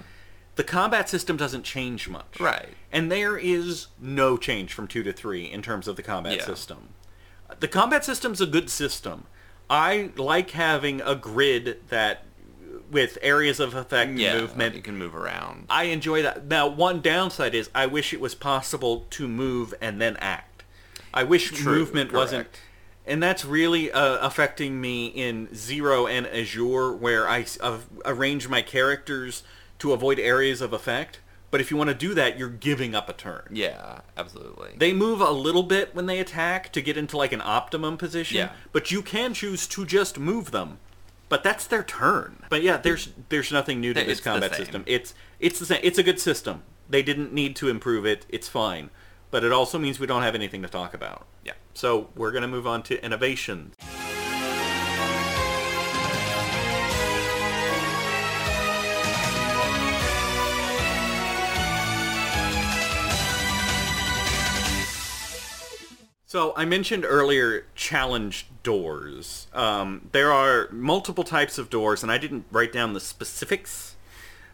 The 0.55 0.63
combat 0.63 1.09
system 1.09 1.37
doesn't 1.37 1.65
change 1.65 2.09
much. 2.09 2.39
Right. 2.39 2.69
And 2.93 3.11
there 3.11 3.37
is 3.37 3.89
no 4.01 4.37
change 4.37 4.73
from 4.73 4.87
2 4.87 5.03
to 5.03 5.13
3 5.13 5.51
in 5.51 5.61
terms 5.61 5.89
of 5.89 5.97
the 5.97 6.05
combat 6.05 6.37
Yeah. 6.37 6.45
system. 6.45 6.91
The 7.59 7.67
combat 7.67 8.05
system's 8.05 8.41
a 8.41 8.47
good 8.47 8.71
system. 8.71 9.25
I 9.69 10.11
like 10.17 10.51
having 10.53 11.01
a 11.01 11.17
grid 11.17 11.89
that 11.89 12.27
with 12.93 13.19
areas 13.23 13.59
of 13.59 13.75
effect 13.75 14.17
Yeah. 14.21 14.39
movement. 14.39 14.77
You 14.77 14.83
can 14.83 14.97
move 14.97 15.17
around. 15.17 15.67
I 15.69 15.85
enjoy 15.85 16.23
that. 16.23 16.47
Now, 16.47 16.69
one 16.69 17.01
downside 17.01 17.57
is 17.57 17.71
I 17.75 17.87
wish 17.87 18.13
it 18.13 18.21
was 18.21 18.37
possible 18.37 19.09
to 19.11 19.27
move 19.27 19.75
and 19.81 20.01
then 20.01 20.17
act. 20.19 20.63
I 21.13 21.25
wish 21.25 21.51
True, 21.51 21.75
movement 21.75 22.13
wasn't, 22.13 22.45
correct. 22.53 22.61
And 23.07 23.23
that's 23.23 23.45
really 23.45 23.91
uh, 23.91 24.19
affecting 24.19 24.81
me 24.81 25.07
in 25.07 25.55
Zero 25.55 26.07
and 26.07 26.27
Azure, 26.27 26.93
where 26.93 27.29
I 27.29 27.47
uh, 27.61 27.79
arrange 28.05 28.49
my 28.49 28.63
characters 28.63 29.43
to 29.81 29.93
avoid 29.93 30.19
areas 30.19 30.61
of 30.61 30.73
effect. 30.73 31.21
But 31.51 31.61
if 31.61 31.71
you 31.73 31.77
want 31.77 31.89
to 31.91 31.95
do 31.95 32.15
that, 32.15 32.39
you're 32.39 32.49
giving 32.49 32.95
up 32.95 33.09
a 33.09 33.13
turn. 33.13 33.49
Yeah, 33.51 34.03
absolutely. 34.17 34.71
They 34.77 34.93
move 34.93 35.21
a 35.21 35.33
little 35.33 35.65
bit 35.65 35.95
when 35.97 36.07
they 36.07 36.21
attack 36.21 36.71
to 36.73 36.81
get 36.81 36.97
into 36.97 37.17
like 37.17 37.33
an 37.33 37.41
optimum 37.45 37.97
position, 37.97 38.37
Yeah. 38.37 38.51
but 38.73 38.93
you 38.93 39.03
can 39.03 39.35
choose 39.35 39.67
to 39.69 39.85
just 39.85 40.17
move 40.19 40.53
them. 40.53 40.79
But 41.29 41.43
that's 41.43 41.67
their 41.67 41.83
turn. 41.83 42.45
But 42.51 42.63
yeah, 42.63 42.77
there's 42.77 43.11
there's 43.31 43.51
nothing 43.51 43.81
new 43.81 43.93
to 43.95 44.01
It's 44.01 44.09
this 44.09 44.21
combat 44.21 44.55
system. 44.55 44.85
It's 44.87 45.15
it's 45.41 45.59
the 45.59 45.67
same. 45.67 45.81
It's 45.83 45.99
a 45.99 46.03
good 46.05 46.21
system. 46.21 46.63
They 46.89 47.03
didn't 47.03 47.33
need 47.33 47.57
to 47.57 47.69
improve 47.69 48.05
it. 48.07 48.27
It's 48.29 48.49
fine. 48.49 48.91
But 49.33 49.43
it 49.45 49.53
also 49.53 49.79
means 49.79 50.01
we 50.01 50.09
don't 50.09 50.23
have 50.23 50.35
anything 50.35 50.63
to 50.63 50.69
talk 50.69 50.93
about. 50.95 51.27
yeah. 51.45 51.53
So 51.81 52.09
we're 52.15 52.31
gonna 52.31 52.47
move 52.47 52.67
on 52.67 52.83
to 52.83 53.03
innovations. 53.03 53.75
So 66.27 66.53
I 66.55 66.67
mentioned 66.67 67.07
earlier 67.07 67.65
challenge 67.75 68.47
doors. 68.63 69.47
Um, 69.55 70.11
there 70.13 70.31
are 70.31 70.69
multiple 70.71 71.25
types 71.25 71.57
of 71.57 71.71
doors, 71.71 72.03
and 72.03 72.13
I 72.13 72.19
didn't 72.19 72.45
write 72.51 72.75
down 72.75 72.93
the 72.93 73.01
specifics. 73.01 73.97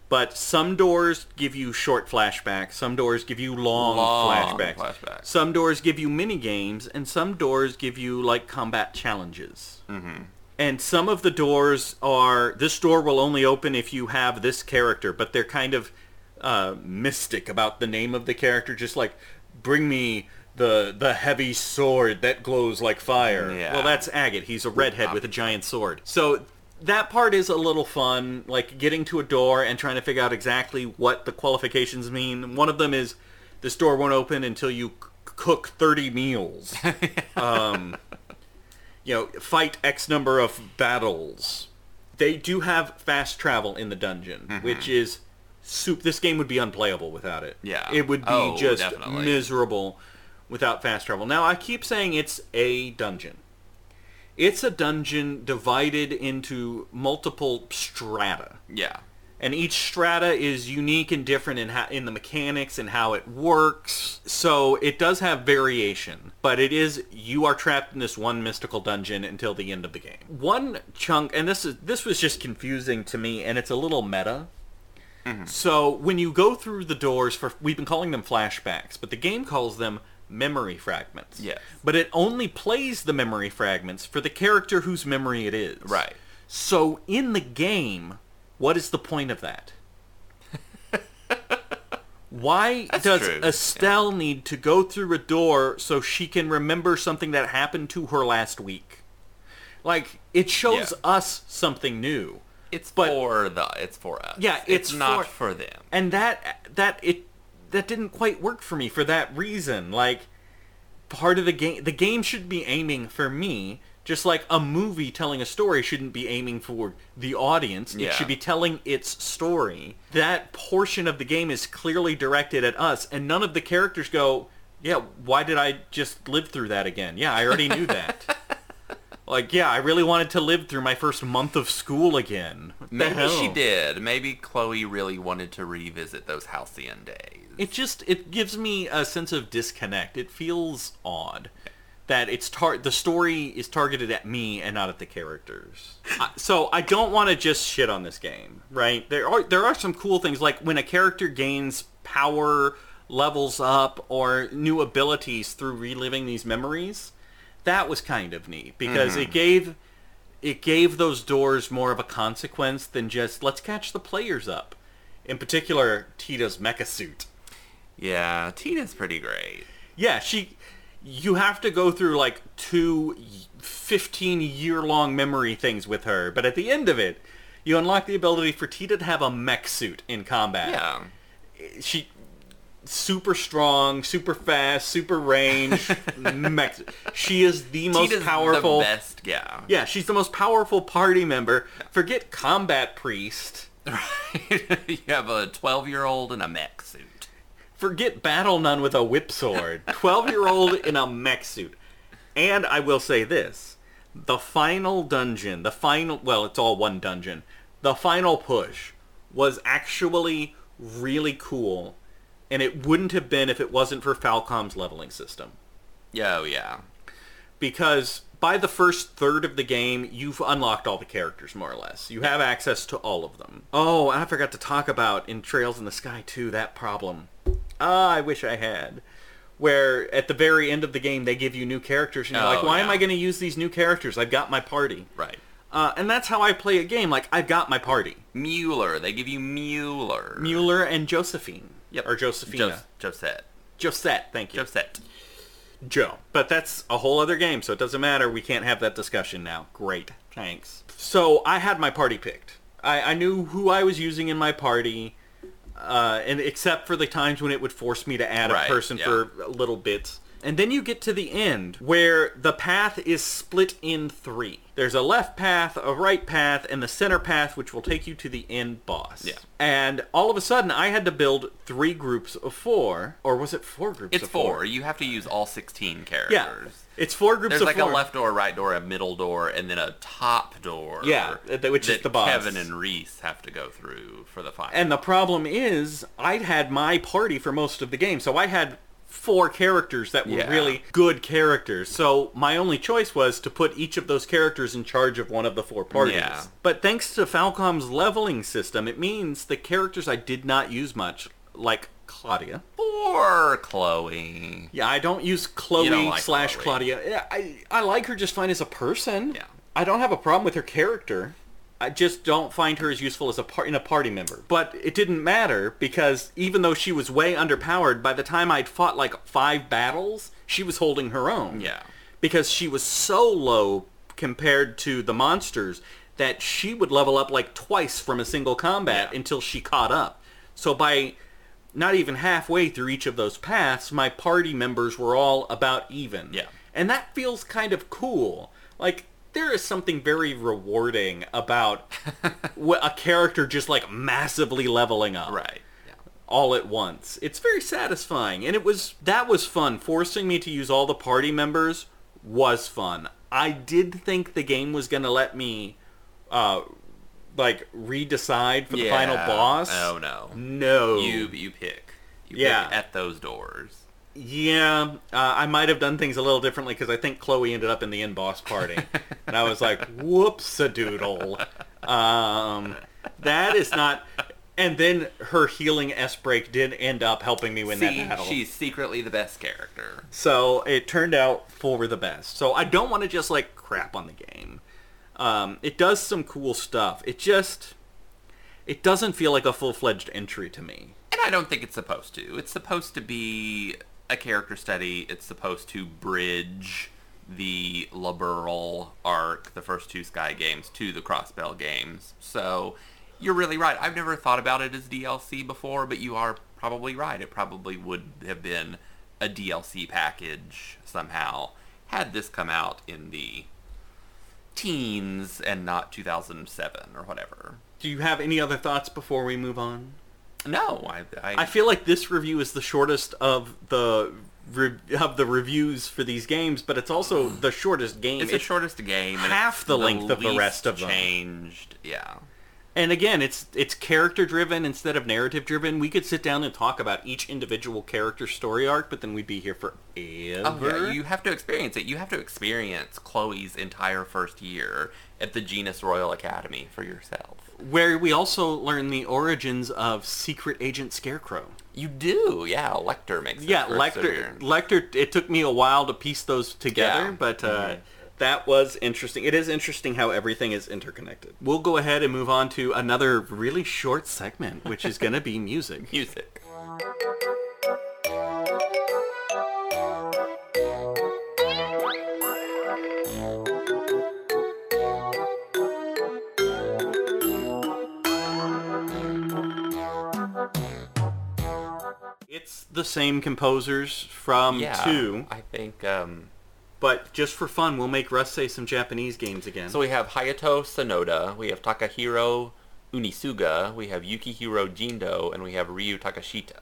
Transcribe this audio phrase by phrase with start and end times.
[0.08, 2.74] But some doors give you short flashbacks.
[2.74, 4.76] Some doors give you long, Long flashbacks.
[4.76, 5.24] flashbacks.
[5.24, 9.80] Some doors give you mini games, and some doors give you like combat challenges.
[9.88, 10.22] Mm-hmm.
[10.58, 14.62] And some of the doors are this door will only open if you have this
[14.62, 15.90] character, but they're kind of
[16.40, 18.74] uh, mystic about the name of the character.
[18.76, 19.12] Just like
[19.62, 23.52] bring me the the heavy sword that glows like fire.
[23.52, 23.74] Yeah.
[23.74, 24.44] Well, that's Agate.
[24.44, 26.00] He's a redhead with a giant sword.
[26.04, 26.46] So
[26.82, 30.22] that part is a little fun, like getting to a door and trying to figure
[30.22, 32.54] out exactly what the qualifications mean.
[32.54, 33.14] One of them is
[33.62, 36.74] this door won't open until you c- cook 30 meals.
[37.36, 37.96] um,
[39.04, 41.68] you know, fight X number of battles.
[42.18, 45.18] They do have fast travel in the dungeon, which is
[45.62, 46.02] soup.
[46.02, 47.56] This game would be unplayable without it.
[47.62, 47.88] Yeah.
[47.92, 49.24] It would be Oh, just definitely.
[49.24, 49.98] miserable
[50.48, 51.26] without fast travel.
[51.26, 53.36] Now, I keep saying it's a dungeon.
[54.36, 58.56] It's a dungeon divided into multiple strata.
[58.68, 58.98] Yeah.
[59.38, 63.28] And each strata is unique and different in how, in the mechanics and how it
[63.28, 64.20] works.
[64.24, 68.80] So it does have variation, but it is you are trapped in this one mystical
[68.80, 70.16] dungeon until the end of the game.
[70.28, 74.02] One chunk, and this is this was just confusing to me, and it's a little
[74.02, 74.46] meta.
[75.26, 75.44] Mm-hmm.
[75.46, 79.16] So when you go through the doors for we've been calling them flashbacks, but the
[79.16, 81.40] game calls them memory fragments.
[81.40, 81.58] Yes.
[81.84, 85.78] But it only plays the memory fragments for the character whose memory it is.
[85.84, 86.14] Right.
[86.48, 88.18] So in the game,
[88.58, 89.72] what is the point of that?
[92.30, 93.40] Why That's does true.
[93.42, 98.06] Estelle need to go through a door so she can remember something that happened to
[98.06, 98.98] her last week?
[99.84, 100.98] Like it shows Yeah.
[101.12, 102.40] us something new.
[102.72, 104.36] It's But- for the it's for us.
[104.38, 105.82] Yeah, it's not for- for them.
[105.92, 107.26] and that that it
[107.70, 109.90] that didn't quite work for me for that reason.
[109.90, 110.22] Like
[111.08, 115.10] part of the game the game should be aiming for me just like a movie
[115.10, 117.94] telling a story shouldn't be aiming for the audience.
[117.94, 119.96] It should be telling its story.
[120.12, 124.08] That portion of the game is clearly directed at us and none of the characters
[124.08, 124.48] go
[124.82, 127.18] yeah why did i just live through that again?
[127.18, 128.35] Yeah i already knew that
[129.26, 132.92] like yeah i really wanted to live through my first month of school again What
[132.92, 134.00] Maybe she did.
[134.00, 137.46] Maybe Kloe really wanted to revisit those halcyon days.
[137.58, 141.50] it just it gives me a sense of disconnect it feels odd
[142.06, 145.96] that it's tar- the story is targeted at me and not at the characters.
[146.20, 149.10] I- so I don't want to just shit on this game, right?
[149.10, 152.76] There are there are some cool things like when a character gains power,
[153.08, 157.10] levels up, or new abilities through reliving these memories.
[157.66, 159.32] That was kind of neat because it mm-hmm.
[159.32, 159.74] gave
[160.40, 164.76] it gave those doors more of a consequence than just let's catch the players up.
[165.24, 167.26] In particular, Tita's mecha suit.
[167.98, 169.64] Yeah, Tita's pretty great.
[169.96, 170.56] Yeah, she.
[171.02, 173.16] You have to go through like two
[173.58, 177.20] 15 year long memory things with her, but at the end of it,
[177.64, 180.70] you unlock the ability for Tita to have a mech suit in combat.
[180.70, 181.80] Yeah.
[181.80, 182.08] She.
[182.86, 185.90] Super strong, super fast, super range.
[186.16, 186.76] mech.
[187.12, 188.78] She is the most powerful.
[188.78, 189.62] the best, yeah.
[189.68, 191.66] Yeah, she's the most powerful party member.
[191.90, 193.68] Forget combat priest.
[193.86, 194.00] Right?
[194.88, 197.28] you have a 12-year-old in a mech suit.
[197.76, 199.82] Forget battle nun with a whip sword.
[199.88, 201.74] 12 year old in a mech suit.
[202.34, 203.76] And I will say this.
[204.14, 207.42] The final dungeon, the final, well, it's all one dungeon.
[207.82, 208.92] The final push
[209.32, 211.96] was actually really cool.
[212.50, 215.52] And it wouldn't have been if it wasn't for Falcom's leveling system.
[216.12, 216.78] Yeah, oh, yeah.
[217.58, 221.76] Because by the first third of the game, you've unlocked all the characters, more or
[221.76, 222.10] less.
[222.10, 223.62] You have access to all of them.
[223.72, 227.28] Oh, and I forgot to talk about in Trails in the Sky 2, that problem.
[227.80, 229.02] Ah, I wish I had.
[229.58, 232.44] Where at the very end of the game, they give you new characters, and you're
[232.44, 232.90] like, Oh, why am.
[232.90, 234.18] I going to use these new characters?
[234.18, 235.06] I've got my party.
[235.16, 235.38] Right.
[235.72, 237.10] Uh, and that's how I play a game.
[237.10, 238.16] Like, I've got my party.
[238.34, 238.98] Mueller.
[238.98, 240.36] They give you Mueller.
[240.40, 241.70] Mueller and Josephine.
[241.96, 242.06] Yep.
[242.06, 242.82] Or Josephina.
[242.98, 243.44] Jo- Josette.
[243.82, 244.60] Josette, thank you.
[244.60, 245.00] Josette.
[245.86, 246.18] Joe.
[246.32, 248.30] But that's a whole other game, so it doesn't matter.
[248.30, 249.66] We can't have that discussion now.
[249.72, 250.10] Great.
[250.34, 250.84] Thanks.
[250.96, 252.58] So I had my party picked.
[252.82, 255.16] I, I knew who I was using in my party,
[255.76, 258.68] uh, and except for the times when it would force me to add Right, a
[258.72, 259.04] person yeah.
[259.04, 260.20] for little bits.
[260.42, 264.60] And then you get to the end where the path is split in three.
[264.76, 268.14] There's a left path, a right path, and the center path, which will take you
[268.14, 269.24] to the end boss.
[269.24, 269.32] Yeah.
[269.58, 273.54] And all of a sudden, I had to build three groups of four, or was
[273.54, 274.64] it four groups It's of four.
[274.66, 276.30] You have to use all 16 characters.
[276.32, 276.52] yeah,
[276.98, 277.90] it's four groups There's like four.
[277.90, 281.00] a left door, a right door, a middle door, and then a top door.
[281.04, 281.36] Yeah,
[281.70, 282.28] which is the boss.
[282.28, 284.72] Kevin and Ries have to go through for the final.
[284.74, 288.46] And the problem is, I'd had my party for most of the game, so I
[288.46, 288.76] had
[289.16, 290.50] four characters that were Yeah.
[290.50, 291.88] really good characters.
[291.88, 295.46] So my only choice was to put each of those characters in charge of one
[295.46, 296.16] of the four parties.
[296.16, 296.42] Yeah.
[296.62, 301.28] But thanks to Falcom's leveling system, it means the characters I did not use much,
[301.54, 302.62] like Claudia.
[302.78, 304.08] or Kloe.
[304.72, 306.62] Yeah, I don't use Kloe don't like slash Kloe.
[306.64, 307.00] Claudia.
[307.08, 309.32] Yeah, I I like her just fine as a person.
[309.34, 309.44] Yeah.
[309.74, 311.34] I don't have a problem with her character.
[311.80, 314.42] I just don't find her as useful as a par- in a party member.
[314.48, 318.68] But it didn't matter because even though she was way underpowered, by the time I'd
[318.68, 321.60] fought like five battles, she was holding her own.
[321.60, 321.82] Yeah.
[322.20, 323.84] Because she was so low
[324.16, 325.82] compared to the monsters
[326.16, 329.18] that she would level up like twice from a single combat Yeah.
[329.18, 330.22] until she caught up.
[330.54, 331.14] So by
[331.74, 336.30] not even halfway through each of those paths, my party members were all about even.
[336.32, 336.46] Yeah.
[336.74, 338.50] And that feels kind of cool.
[338.78, 339.04] Like,
[339.36, 341.92] there is something very rewarding about
[342.24, 345.60] a character just like massively leveling up Right.
[345.86, 345.92] Yeah.
[346.26, 347.18] all at once.
[347.22, 349.78] It's very satisfying, and it was that was fun.
[349.78, 351.86] Forcing me to use all the party members
[352.24, 353.08] was fun.
[353.30, 355.76] I did think the game was gonna let me,
[356.30, 356.62] uh,
[357.36, 359.68] like redecide for the final boss.
[359.72, 360.30] Oh no.
[360.34, 360.98] No.
[360.98, 361.92] You you pick.
[362.28, 362.64] You Yeah.
[362.64, 363.82] pick at those doors.
[364.16, 367.68] Yeah, uh, I might have done things a little differently because I think Kloe ended
[367.68, 368.76] up in the end boss party,
[369.26, 371.38] and I was like, "Whoops, a doodle."
[371.82, 372.76] Um,
[373.20, 374.04] that is not.
[374.58, 378.24] And then her healing S break did end up helping me win See, that battle.
[378.24, 380.04] she's secretly the best character.
[380.10, 382.38] So it turned out for the best.
[382.38, 384.60] So I don't want to just like crap on the game.
[385.16, 387.02] Um, it does some cool stuff.
[387.06, 387.74] It just
[388.66, 390.94] it doesn't feel like a full fledged entry to me.
[391.12, 392.38] And I don't think it's supposed to.
[392.38, 393.76] It's supposed to be
[394.08, 395.06] a character study.
[395.08, 396.90] It's supposed to bridge
[397.28, 402.14] the Liberl arc, the first two Sky games, to the Crossbell games.
[402.20, 402.76] So
[403.18, 403.76] you're really right.
[403.80, 407.20] I've never thought about it as DLC before, but you are probably right.
[407.20, 408.78] It probably would have been
[409.20, 411.50] a DLC package somehow
[411.86, 413.44] had this come out in the
[414.54, 417.56] teens and not 2007 or whatever.
[417.78, 419.92] Do you have any other thoughts before we move on?
[420.46, 424.12] No, I, I, I feel like this review is the shortest of the
[424.52, 427.40] re- of the reviews for these games, but it's also hmm.
[427.40, 428.22] the shortest game.
[428.22, 429.18] It's the shortest game.
[429.20, 430.88] and half it's the length of the least rest of them.
[430.88, 432.16] Changed, yeah.
[432.76, 435.78] And again, it's it's character driven instead of narrative driven.
[435.78, 439.26] We could sit down and talk about each individual character story arc, but then we'd
[439.26, 439.78] be here forever.
[439.96, 441.86] Oh, yeah, you have to experience it.
[441.86, 447.35] You have to experience Kloe's entire first year at the Jenis Royal Academy for yourself.
[447.58, 451.46] Where we also learn the origins of Secret Agent Scarecrow.
[451.74, 452.70] You do, yeah.
[452.72, 454.38] Lechter makes Yeah, Lechter.
[454.40, 454.94] Lechter.
[454.94, 457.10] It took me a while to piece those together, Yeah.
[457.18, 457.76] but uh,
[458.18, 459.24] that was interesting.
[459.24, 461.34] It is interesting how everything is interconnected.
[461.40, 465.20] We'll go ahead and move on to another really short segment, which is going to
[465.20, 465.92] be music.
[465.92, 466.42] music.
[482.76, 485.82] The same composers from Yeah, two, I think.
[485.82, 486.28] Um,
[486.78, 489.68] but just for fun, we'll make Russ say some Japanese games again.
[489.70, 492.52] so we have Hayato Sonoda, we have Takahiro
[492.92, 496.58] Unisuga, we have Yukihiro Jindo, and we have Ryu Takashita.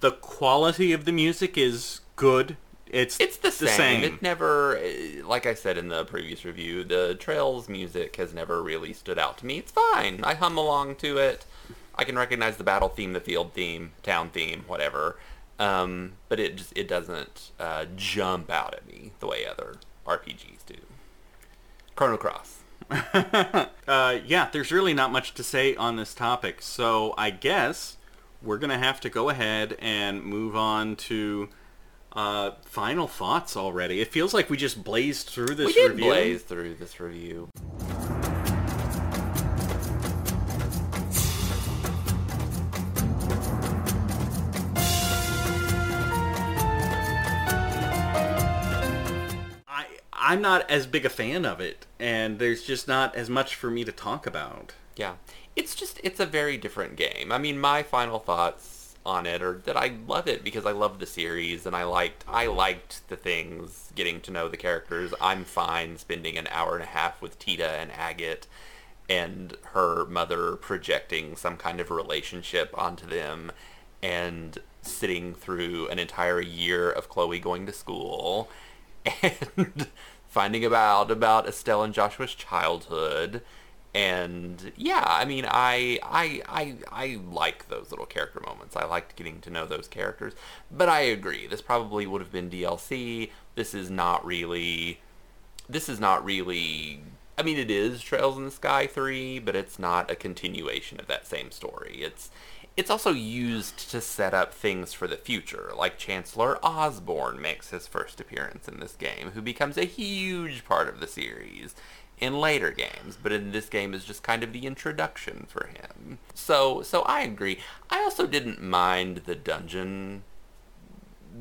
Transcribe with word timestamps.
the 0.00 0.12
quality 0.12 0.92
of 0.92 1.04
the 1.04 1.12
music 1.12 1.58
is 1.58 2.00
good. 2.16 2.56
It's 2.88 3.18
It's 3.18 3.36
the 3.38 3.50
same. 3.50 4.04
It 4.04 4.22
never, 4.22 4.76
eh, 4.76 5.20
like 5.24 5.44
I 5.44 5.54
said 5.54 5.76
in 5.76 5.88
the 5.88 6.04
previous 6.04 6.44
review, 6.44 6.84
the 6.84 7.16
Trails 7.18 7.68
music 7.68 8.14
has 8.16 8.32
never 8.32 8.62
really 8.62 8.92
stood 8.92 9.18
out 9.18 9.38
to 9.38 9.46
me. 9.46 9.58
It's 9.58 9.72
fine. 9.72 10.20
I 10.22 10.34
hum 10.34 10.56
along 10.56 10.96
to 10.96 11.18
it. 11.18 11.44
I 11.98 12.04
can 12.04 12.16
recognize 12.16 12.56
the 12.56 12.64
battle 12.64 12.88
theme, 12.88 13.12
the 13.12 13.20
field 13.20 13.52
theme, 13.52 13.92
town 14.02 14.30
theme, 14.30 14.64
whatever. 14.66 15.18
Um, 15.58 16.12
but 16.28 16.38
it 16.38 16.56
just 16.56 16.72
it 16.76 16.86
doesn't 16.86 17.52
uh, 17.58 17.86
jump 17.96 18.50
out 18.50 18.74
at 18.74 18.86
me 18.86 19.12
the 19.20 19.26
way 19.26 19.46
other 19.46 19.76
RPGs 20.06 20.66
do. 20.66 20.74
Chrono 21.94 22.16
Cross. 22.16 22.58
Uh, 23.88 24.18
yeah, 24.26 24.48
there's 24.52 24.72
really 24.72 24.92
not 24.92 25.12
much 25.12 25.32
to 25.34 25.44
say 25.44 25.76
on 25.76 25.94
this 25.94 26.12
topic, 26.12 26.60
so 26.60 27.14
I 27.16 27.30
guess 27.30 27.96
we're 28.42 28.58
gonna 28.58 28.78
have 28.78 29.00
to 29.02 29.08
go 29.08 29.28
ahead 29.28 29.76
and 29.78 30.24
move 30.24 30.56
on 30.56 30.96
to 30.96 31.48
uh, 32.12 32.50
final 32.64 33.06
thoughts 33.06 33.56
already. 33.56 34.00
It 34.00 34.10
feels 34.10 34.34
like 34.34 34.50
we 34.50 34.56
just 34.56 34.82
blazed 34.82 35.28
through 35.28 35.54
this 35.54 35.66
we 35.66 35.72
did 35.74 35.90
review. 35.92 36.04
blaze 36.04 36.42
through 36.42 36.74
this 36.74 36.98
review. 36.98 37.48
I'm 50.26 50.42
not 50.42 50.68
as 50.68 50.88
big 50.88 51.06
a 51.06 51.08
fan 51.08 51.44
of 51.46 51.60
it, 51.60 51.86
and 52.00 52.40
there's 52.40 52.64
just 52.64 52.88
not 52.88 53.14
as 53.14 53.30
much 53.30 53.54
for 53.54 53.70
me 53.70 53.84
to 53.84 53.92
talk 53.92 54.26
about. 54.26 54.72
Yeah. 54.96 55.14
It's 55.54 55.76
just, 55.76 56.00
it's 56.02 56.18
a 56.18 56.26
very 56.26 56.56
different 56.56 56.96
game. 56.96 57.30
I 57.30 57.38
mean, 57.38 57.60
my 57.60 57.84
final 57.84 58.18
thoughts 58.18 58.96
on 59.06 59.24
it 59.24 59.40
are 59.40 59.62
that 59.66 59.76
I 59.76 59.92
love 60.08 60.26
it 60.26 60.42
because 60.42 60.66
I 60.66 60.72
love 60.72 60.98
the 60.98 61.06
series 61.06 61.64
and 61.64 61.76
I 61.76 61.84
liked, 61.84 62.24
I 62.26 62.48
liked 62.48 63.08
the 63.08 63.14
things, 63.14 63.92
getting 63.94 64.20
to 64.22 64.32
know 64.32 64.48
the 64.48 64.56
characters. 64.56 65.14
I'm 65.20 65.44
fine 65.44 65.96
spending 65.96 66.36
an 66.36 66.48
hour 66.50 66.74
and 66.74 66.82
a 66.82 66.88
half 66.88 67.22
with 67.22 67.38
Tita 67.38 67.68
and 67.68 67.92
Agate 67.92 68.48
and 69.08 69.56
her 69.74 70.06
mother 70.06 70.56
projecting 70.56 71.36
some 71.36 71.56
kind 71.56 71.78
of 71.78 71.88
relationship 71.88 72.76
onto 72.76 73.06
them 73.06 73.52
and 74.02 74.58
sitting 74.82 75.34
through 75.34 75.86
an 75.86 76.00
entire 76.00 76.40
year 76.40 76.90
of 76.90 77.08
Kloe 77.08 77.38
going 77.38 77.64
to 77.66 77.72
school 77.72 78.50
and 79.22 79.86
finding 80.36 80.66
about 80.66 81.10
about 81.10 81.48
Estelle 81.48 81.82
and 81.82 81.94
Joshua's 81.94 82.34
childhood. 82.34 83.40
And 83.94 84.72
yeah 84.76 85.02
i 85.06 85.24
mean 85.24 85.46
I, 85.48 85.98
I 86.02 86.42
i 86.46 86.74
i 86.92 87.18
like 87.32 87.68
those 87.68 87.90
little 87.90 88.04
character 88.04 88.40
moments. 88.44 88.76
I 88.76 88.84
liked 88.84 89.16
getting 89.16 89.40
to 89.40 89.50
know 89.50 89.64
those 89.64 89.88
characters. 89.88 90.34
But 90.70 90.90
i 90.90 91.00
agree 91.00 91.46
this 91.46 91.62
probably 91.62 92.06
would 92.06 92.20
have 92.20 92.30
been 92.30 92.50
dlc 92.50 93.30
this 93.54 93.72
is 93.72 93.88
not 93.90 94.26
really 94.26 95.00
this 95.70 95.88
is 95.88 95.98
not 95.98 96.22
really 96.22 97.00
i 97.38 97.42
mean 97.42 97.56
it 97.56 97.70
is 97.70 98.02
trails 98.02 98.36
in 98.36 98.44
the 98.44 98.50
sky 98.50 98.86
3 98.86 99.38
but 99.38 99.56
it's 99.56 99.78
not 99.78 100.10
a 100.10 100.14
continuation 100.14 101.00
of 101.00 101.06
that 101.06 101.26
same 101.26 101.50
story. 101.50 102.00
It's 102.02 102.30
it's 102.76 102.90
also 102.90 103.10
used 103.10 103.90
to 103.90 104.00
set 104.00 104.34
up 104.34 104.52
things 104.52 104.92
for 104.92 105.06
the 105.06 105.16
future 105.16 105.70
like 105.76 105.96
chancellor 105.96 106.58
osborne 106.64 107.40
makes 107.40 107.70
his 107.70 107.86
first 107.86 108.20
appearance 108.20 108.68
in 108.68 108.80
this 108.80 108.94
game 108.96 109.30
who 109.32 109.40
becomes 109.40 109.78
a 109.78 109.84
huge 109.84 110.64
part 110.64 110.88
of 110.88 111.00
the 111.00 111.06
series 111.06 111.74
in 112.18 112.38
later 112.40 112.70
games, 112.70 113.18
but 113.22 113.32
in 113.32 113.52
this 113.52 113.68
game 113.68 113.92
is 113.92 114.04
just 114.04 114.22
kind 114.22 114.42
of 114.42 114.52
the 114.52 114.66
introduction 114.66 115.46
for 115.48 115.66
him. 115.66 116.18
So, 116.34 116.82
so 116.82 117.02
I 117.02 117.22
agree. 117.22 117.58
I 117.90 117.98
also 117.98 118.26
didn't 118.26 118.62
mind 118.62 119.22
the 119.26 119.34
dungeon. 119.34 120.22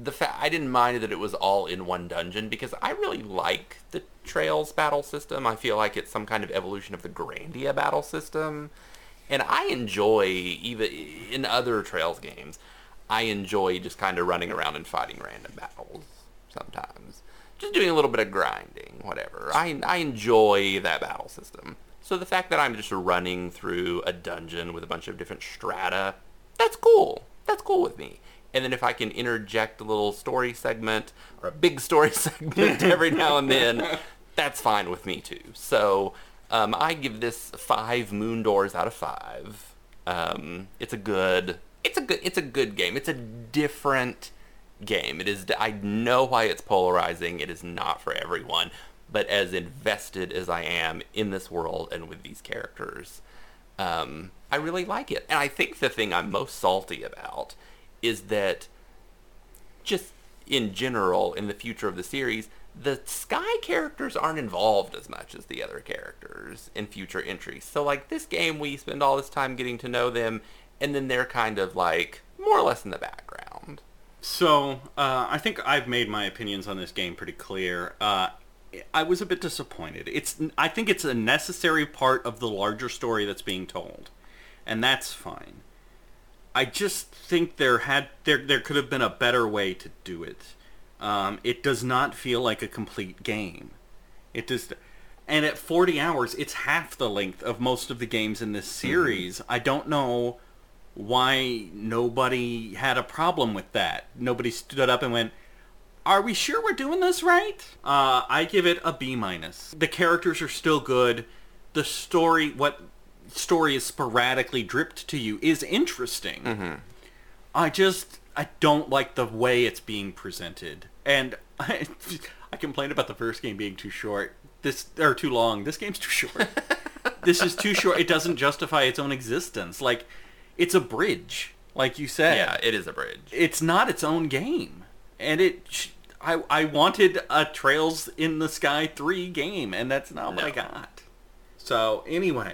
The 0.03 0.11
fa- 0.11 0.35
I 0.37 0.49
didn't 0.49 0.71
mind 0.71 1.01
that 1.01 1.11
it 1.11 1.19
was 1.19 1.33
all 1.33 1.65
in 1.65 1.85
one 1.85 2.09
dungeon 2.09 2.49
because 2.49 2.73
I 2.81 2.91
really 2.91 3.23
like 3.23 3.77
the 3.91 4.03
Trails 4.25 4.73
battle 4.73 5.03
system. 5.03 5.47
I 5.47 5.55
feel 5.55 5.77
like 5.77 5.95
it's 5.95 6.11
some 6.11 6.25
kind 6.25 6.43
of 6.43 6.51
evolution 6.51 6.93
of 6.93 7.01
the 7.01 7.09
Grandia 7.09 7.73
battle 7.73 8.01
system, 8.01 8.71
and 9.29 9.41
I 9.47 9.65
enjoy 9.65 10.25
even 10.25 10.91
in 11.31 11.45
other 11.45 11.81
Trails 11.81 12.19
games. 12.19 12.59
I 13.09 13.23
enjoy 13.23 13.79
just 13.79 13.97
kind 13.97 14.17
of 14.17 14.27
running 14.27 14.51
around 14.51 14.75
and 14.75 14.87
fighting 14.87 15.21
random 15.23 15.53
battles 15.55 16.03
sometimes 16.49 17.21
just 17.57 17.73
doing 17.73 17.89
a 17.89 17.93
little 17.93 18.11
bit 18.11 18.19
of 18.19 18.31
grinding, 18.31 18.99
whatever. 19.01 19.51
I, 19.53 19.79
I 19.85 19.97
enjoy 19.97 20.79
that 20.81 21.01
battle 21.01 21.29
system. 21.29 21.77
So 22.01 22.17
the 22.17 22.25
fact 22.25 22.49
that 22.49 22.59
I'm 22.59 22.75
just 22.75 22.91
running 22.91 23.49
through 23.49 24.03
a 24.05 24.13
dungeon 24.13 24.73
with 24.73 24.83
a 24.83 24.87
bunch 24.87 25.07
of 25.07 25.17
different 25.17 25.41
strata, 25.41 26.15
that's 26.57 26.75
cool. 26.75 27.23
That's 27.45 27.61
cool 27.61 27.81
with 27.81 27.97
me. 27.97 28.19
And 28.53 28.63
then 28.63 28.73
if 28.73 28.83
I 28.83 28.93
can 28.93 29.11
interject 29.11 29.81
a 29.81 29.83
little 29.83 30.11
story 30.11 30.53
segment 30.53 31.13
or 31.41 31.49
a 31.49 31.51
big 31.51 31.79
story 31.79 32.11
segment 32.11 32.83
every 32.83 33.11
now 33.11 33.37
and 33.37 33.49
then, 33.49 33.97
that's 34.35 34.61
fine 34.61 34.89
with 34.89 35.05
me 35.05 35.19
too. 35.19 35.41
So 35.53 36.13
um, 36.51 36.75
I 36.77 36.93
give 36.93 37.19
this 37.19 37.51
five 37.51 38.11
moon 38.11 38.43
doors 38.43 38.75
out 38.75 38.87
of 38.87 38.93
five. 38.93 39.75
Um, 40.07 40.67
it's 40.79 40.93
a 40.93 40.97
good, 40.97 41.59
it's 41.83 41.97
a 41.97 42.01
good, 42.01 42.19
it's 42.23 42.37
a 42.37 42.41
good 42.41 42.75
game. 42.75 42.95
It's 42.95 43.09
a 43.09 43.13
different 43.13 44.31
game. 44.83 45.21
It 45.21 45.27
is. 45.27 45.45
I 45.57 45.71
know 45.71 46.25
why 46.25 46.43
it's 46.43 46.61
polarizing. 46.61 47.39
It 47.39 47.49
is 47.49 47.63
not 47.63 48.01
for 48.01 48.13
everyone. 48.13 48.71
But 49.11 49.27
as 49.27 49.53
invested 49.53 50.33
as 50.33 50.49
I 50.49 50.63
am 50.63 51.01
in 51.13 51.29
this 51.29 51.49
world 51.51 51.89
and 51.91 52.09
with 52.09 52.23
these 52.23 52.41
characters, 52.41 53.21
um, 53.77 54.31
I 54.51 54.55
really 54.57 54.83
like 54.83 55.11
it. 55.11 55.25
And 55.29 55.37
I 55.37 55.47
think 55.47 55.79
the 55.79 55.89
thing 55.89 56.13
I'm 56.13 56.31
most 56.31 56.55
salty 56.55 57.03
about 57.03 57.55
is 58.01 58.21
that, 58.23 58.67
just 59.83 60.05
in 60.47 60.73
general, 60.73 61.33
in 61.33 61.47
the 61.47 61.53
future 61.53 61.87
of 61.87 61.95
the 61.95 62.03
series, 62.03 62.49
the 62.81 63.01
Sky 63.05 63.57
characters 63.61 64.15
aren't 64.15 64.39
involved 64.39 64.95
as 64.95 65.09
much 65.09 65.35
as 65.35 65.45
the 65.45 65.63
other 65.63 65.79
characters 65.79 66.69
in 66.75 66.87
future 66.87 67.21
entries. 67.21 67.63
So, 67.63 67.83
like 67.83 68.09
this 68.09 68.25
game, 68.25 68.59
we 68.59 68.77
spend 68.77 69.01
all 69.01 69.17
this 69.17 69.29
time 69.29 69.55
getting 69.55 69.77
to 69.79 69.87
know 69.87 70.09
them, 70.09 70.41
and 70.81 70.93
then 70.93 71.07
they're 71.07 71.25
kind 71.25 71.57
of 71.57 71.75
like 71.75 72.21
more 72.39 72.59
or 72.59 72.63
less 72.63 72.85
in 72.85 72.91
the 72.91 72.97
background. 72.97 73.81
So, 74.21 74.81
uh, 74.97 75.27
I 75.29 75.37
think 75.37 75.65
I've 75.67 75.87
made 75.87 76.09
my 76.09 76.25
opinions 76.25 76.67
on 76.67 76.77
this 76.77 76.91
game 76.91 77.15
pretty 77.15 77.33
clear. 77.33 77.93
Uh, 78.01 78.29
I 78.93 79.03
was 79.03 79.21
a 79.21 79.25
bit 79.25 79.41
disappointed. 79.41 80.09
It's 80.11 80.35
I 80.57 80.67
think 80.67 80.89
it's 80.89 81.05
a 81.05 81.13
necessary 81.13 81.85
part 81.85 82.25
of 82.25 82.39
the 82.39 82.49
larger 82.49 82.89
story 82.89 83.25
that's 83.25 83.41
being 83.41 83.67
told, 83.67 84.09
and 84.65 84.83
that's 84.83 85.13
fine. 85.13 85.61
I 86.53 86.65
just 86.65 87.11
think 87.11 87.57
there 87.57 87.79
had 87.79 88.09
there 88.23 88.37
there 88.45 88.59
could 88.59 88.75
have 88.75 88.89
been 88.89 89.01
a 89.01 89.09
better 89.09 89.47
way 89.47 89.73
to 89.75 89.89
do 90.03 90.23
it. 90.23 90.55
Um, 91.05 91.37
it 91.43 91.61
does 91.61 91.83
not 91.83 92.15
feel 92.15 92.41
like 92.41 92.63
a 92.63 92.67
complete 92.67 93.21
game. 93.21 93.69
It 94.33 94.47
just 94.47 94.73
and 95.27 95.45
at 95.45 95.55
40 95.55 95.99
hours, 95.99 96.33
it's 96.33 96.53
half 96.53 96.97
the 96.97 97.09
length 97.09 97.43
of 97.43 97.59
most 97.59 97.91
of 97.91 97.99
the 97.99 98.07
games 98.07 98.41
in 98.41 98.53
this 98.53 98.65
series. 98.65 99.39
I 99.47 99.59
don't 99.59 99.87
know 99.87 100.37
why 100.95 101.67
nobody 101.71 102.73
had 102.73 102.97
a 102.97 103.03
problem 103.03 103.53
with 103.53 103.71
that. 103.73 104.05
Nobody 104.15 104.49
stood 104.49 104.89
up 104.89 105.03
and 105.03 105.13
went, 105.13 105.31
"Are 106.07 106.23
we 106.23 106.33
sure 106.33 106.63
we're 106.63 106.73
doing 106.73 107.01
this 107.01 107.21
right?" 107.21 107.63
Uh, 107.83 108.23
I 108.27 108.47
give 108.49 108.65
it 108.65 108.81
a 108.83 108.91
B 108.91 109.15
minus. 109.15 109.75
The 109.77 109.87
characters 109.87 110.41
are 110.41 110.49
still 110.49 110.79
good. 110.79 111.25
The 111.73 111.83
story, 111.83 112.49
what 112.49 112.81
story 113.27 113.75
is 113.75 113.85
sporadically 113.85 114.63
dripped 114.63 115.07
to 115.09 115.19
you 115.19 115.37
is 115.43 115.61
interesting. 115.61 116.41
Mm-hmm. 116.43 116.73
I 117.53 117.69
just 117.69 118.19
I 118.35 118.47
don't 118.59 118.89
like 118.89 119.13
the 119.13 119.25
way 119.25 119.65
it's 119.65 119.79
being 119.79 120.11
presented, 120.11 120.87
and 121.05 121.35
I 121.59 121.87
I 122.53 122.57
complained 122.57 122.91
about 122.91 123.07
the 123.07 123.15
first 123.15 123.41
game 123.41 123.57
being 123.57 123.75
too 123.75 123.89
short. 123.89 124.35
This 124.61 124.87
or 124.99 125.13
too 125.13 125.29
long. 125.29 125.63
This 125.63 125.77
game's 125.77 125.99
too 125.99 126.09
short. 126.09 126.47
this 127.23 127.41
is 127.41 127.55
too 127.55 127.73
short. 127.73 127.99
It 127.99 128.07
doesn't 128.07 128.37
justify 128.37 128.83
its 128.83 128.99
own 128.99 129.11
existence. 129.11 129.81
Like 129.81 130.05
it's 130.57 130.73
a 130.73 130.81
bridge, 130.81 131.53
like 131.75 131.99
you 131.99 132.07
said. 132.07 132.37
Yeah, 132.37 132.57
it 132.67 132.73
is 132.73 132.87
a 132.87 132.93
bridge. 132.93 133.21
It's 133.31 133.61
not 133.61 133.89
its 133.89 134.03
own 134.03 134.27
game, 134.27 134.83
and 135.19 135.39
it. 135.41 135.89
I 136.21 136.41
I 136.49 136.65
wanted 136.65 137.19
a 137.29 137.45
Trails 137.45 138.07
in 138.17 138.39
the 138.39 138.49
Sky 138.49 138.87
three 138.87 139.29
game, 139.29 139.73
and 139.73 139.91
that's 139.91 140.11
not 140.11 140.35
what 140.35 140.45
I 140.45 140.51
got. 140.51 141.03
So 141.57 142.03
anyway, 142.07 142.53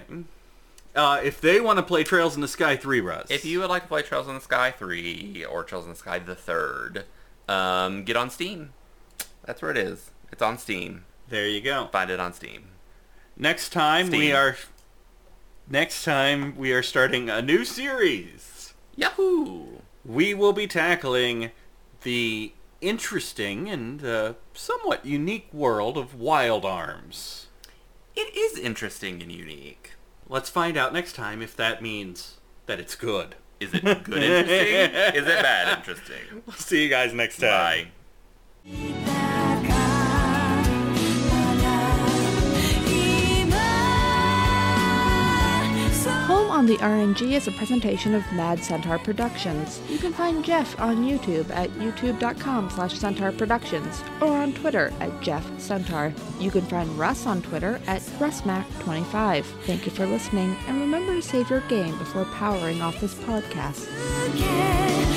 uh, 0.94 1.20
if 1.22 1.40
they 1.40 1.60
want 1.60 1.78
to 1.78 1.82
play 1.82 2.04
Trails 2.04 2.34
in 2.34 2.42
the 2.42 2.48
Sky 2.48 2.76
three, 2.76 3.00
Russ, 3.00 3.30
If 3.30 3.44
you 3.44 3.60
would 3.60 3.70
like 3.70 3.82
to 3.82 3.88
play 3.88 4.02
Trails 4.02 4.28
in 4.28 4.34
the 4.34 4.40
Sky 4.40 4.70
3 4.72 5.44
or 5.48 5.64
Trails 5.64 5.84
in 5.84 5.90
the 5.90 5.96
Sky 5.96 6.18
the 6.18 6.34
Third, 6.34 7.04
um, 7.52 8.04
get 8.04 8.16
on 8.16 8.30
Steam. 8.30 8.72
That's 9.44 9.60
where 9.60 9.70
it 9.70 9.76
is. 9.76 10.10
It's 10.30 10.42
on 10.42 10.58
Steam. 10.58 11.04
there 11.28 11.46
you 11.48 11.60
go. 11.60 11.88
Find 11.92 12.10
it 12.10 12.20
on 12.20 12.32
Steam. 12.32 12.68
Next 13.36 13.70
time 13.70 14.10
we 14.10 14.32
are. 14.32 14.56
Next 15.68 16.04
time 16.04 16.56
we 16.56 16.72
are 16.72 16.82
starting 16.82 17.30
a 17.30 17.42
new 17.42 17.64
series. 17.64 18.74
Yahoo! 18.96 19.78
We 20.04 20.34
will 20.34 20.52
be 20.52 20.66
tackling 20.66 21.50
the 22.02 22.52
interesting 22.80 23.68
and 23.68 24.04
uh, 24.04 24.34
somewhat 24.52 25.06
unique 25.06 25.48
world 25.52 25.96
of 25.96 26.14
Wild 26.14 26.64
Arms. 26.64 27.46
It 28.14 28.34
is 28.36 28.58
interesting 28.58 29.22
and 29.22 29.32
unique. 29.32 29.92
Let's 30.28 30.50
find 30.50 30.76
out 30.76 30.92
next 30.92 31.14
time 31.14 31.40
if 31.40 31.56
that 31.56 31.80
means 31.80 32.38
that 32.66 32.80
it's 32.80 32.94
good. 32.96 33.36
Is 33.62 33.74
it 33.74 33.82
good 34.04 34.22
interesting? 34.22 35.22
is 35.22 35.28
it 35.28 35.42
bad 35.42 35.78
interesting? 35.78 36.42
We'll 36.46 36.56
see 36.56 36.82
you 36.82 36.88
guys 36.88 37.12
next 37.12 37.38
time. 37.38 37.88
Bye. 38.66 38.98
On 46.62 46.68
the 46.68 46.76
RNG 46.76 47.32
is 47.32 47.48
a 47.48 47.50
presentation 47.50 48.14
of 48.14 48.22
Mad 48.32 48.62
Centaur 48.62 48.96
Productions. 48.96 49.80
You 49.88 49.98
can 49.98 50.12
find 50.12 50.44
Jeff 50.44 50.78
on 50.78 50.98
YouTube 50.98 51.50
at 51.50 51.70
youtube.com 51.70 52.70
slash 52.70 52.96
centaur 52.96 53.32
productions 53.32 54.04
or 54.20 54.28
on 54.28 54.52
Twitter 54.52 54.92
at 55.00 55.20
Jeff 55.20 55.44
Centaur. 55.58 56.14
You 56.38 56.52
can 56.52 56.62
find 56.62 56.88
Russ 56.96 57.26
on 57.26 57.42
Twitter 57.42 57.80
at 57.88 58.00
RussMac25. 58.20 59.44
Thank 59.64 59.86
you 59.86 59.90
for 59.90 60.06
listening, 60.06 60.56
and 60.68 60.80
remember 60.80 61.16
to 61.16 61.22
save 61.22 61.50
your 61.50 61.62
game 61.62 61.98
before 61.98 62.26
powering 62.26 62.80
off 62.80 63.00
this 63.00 63.14
podcast. 63.14 63.88
け 64.38 65.11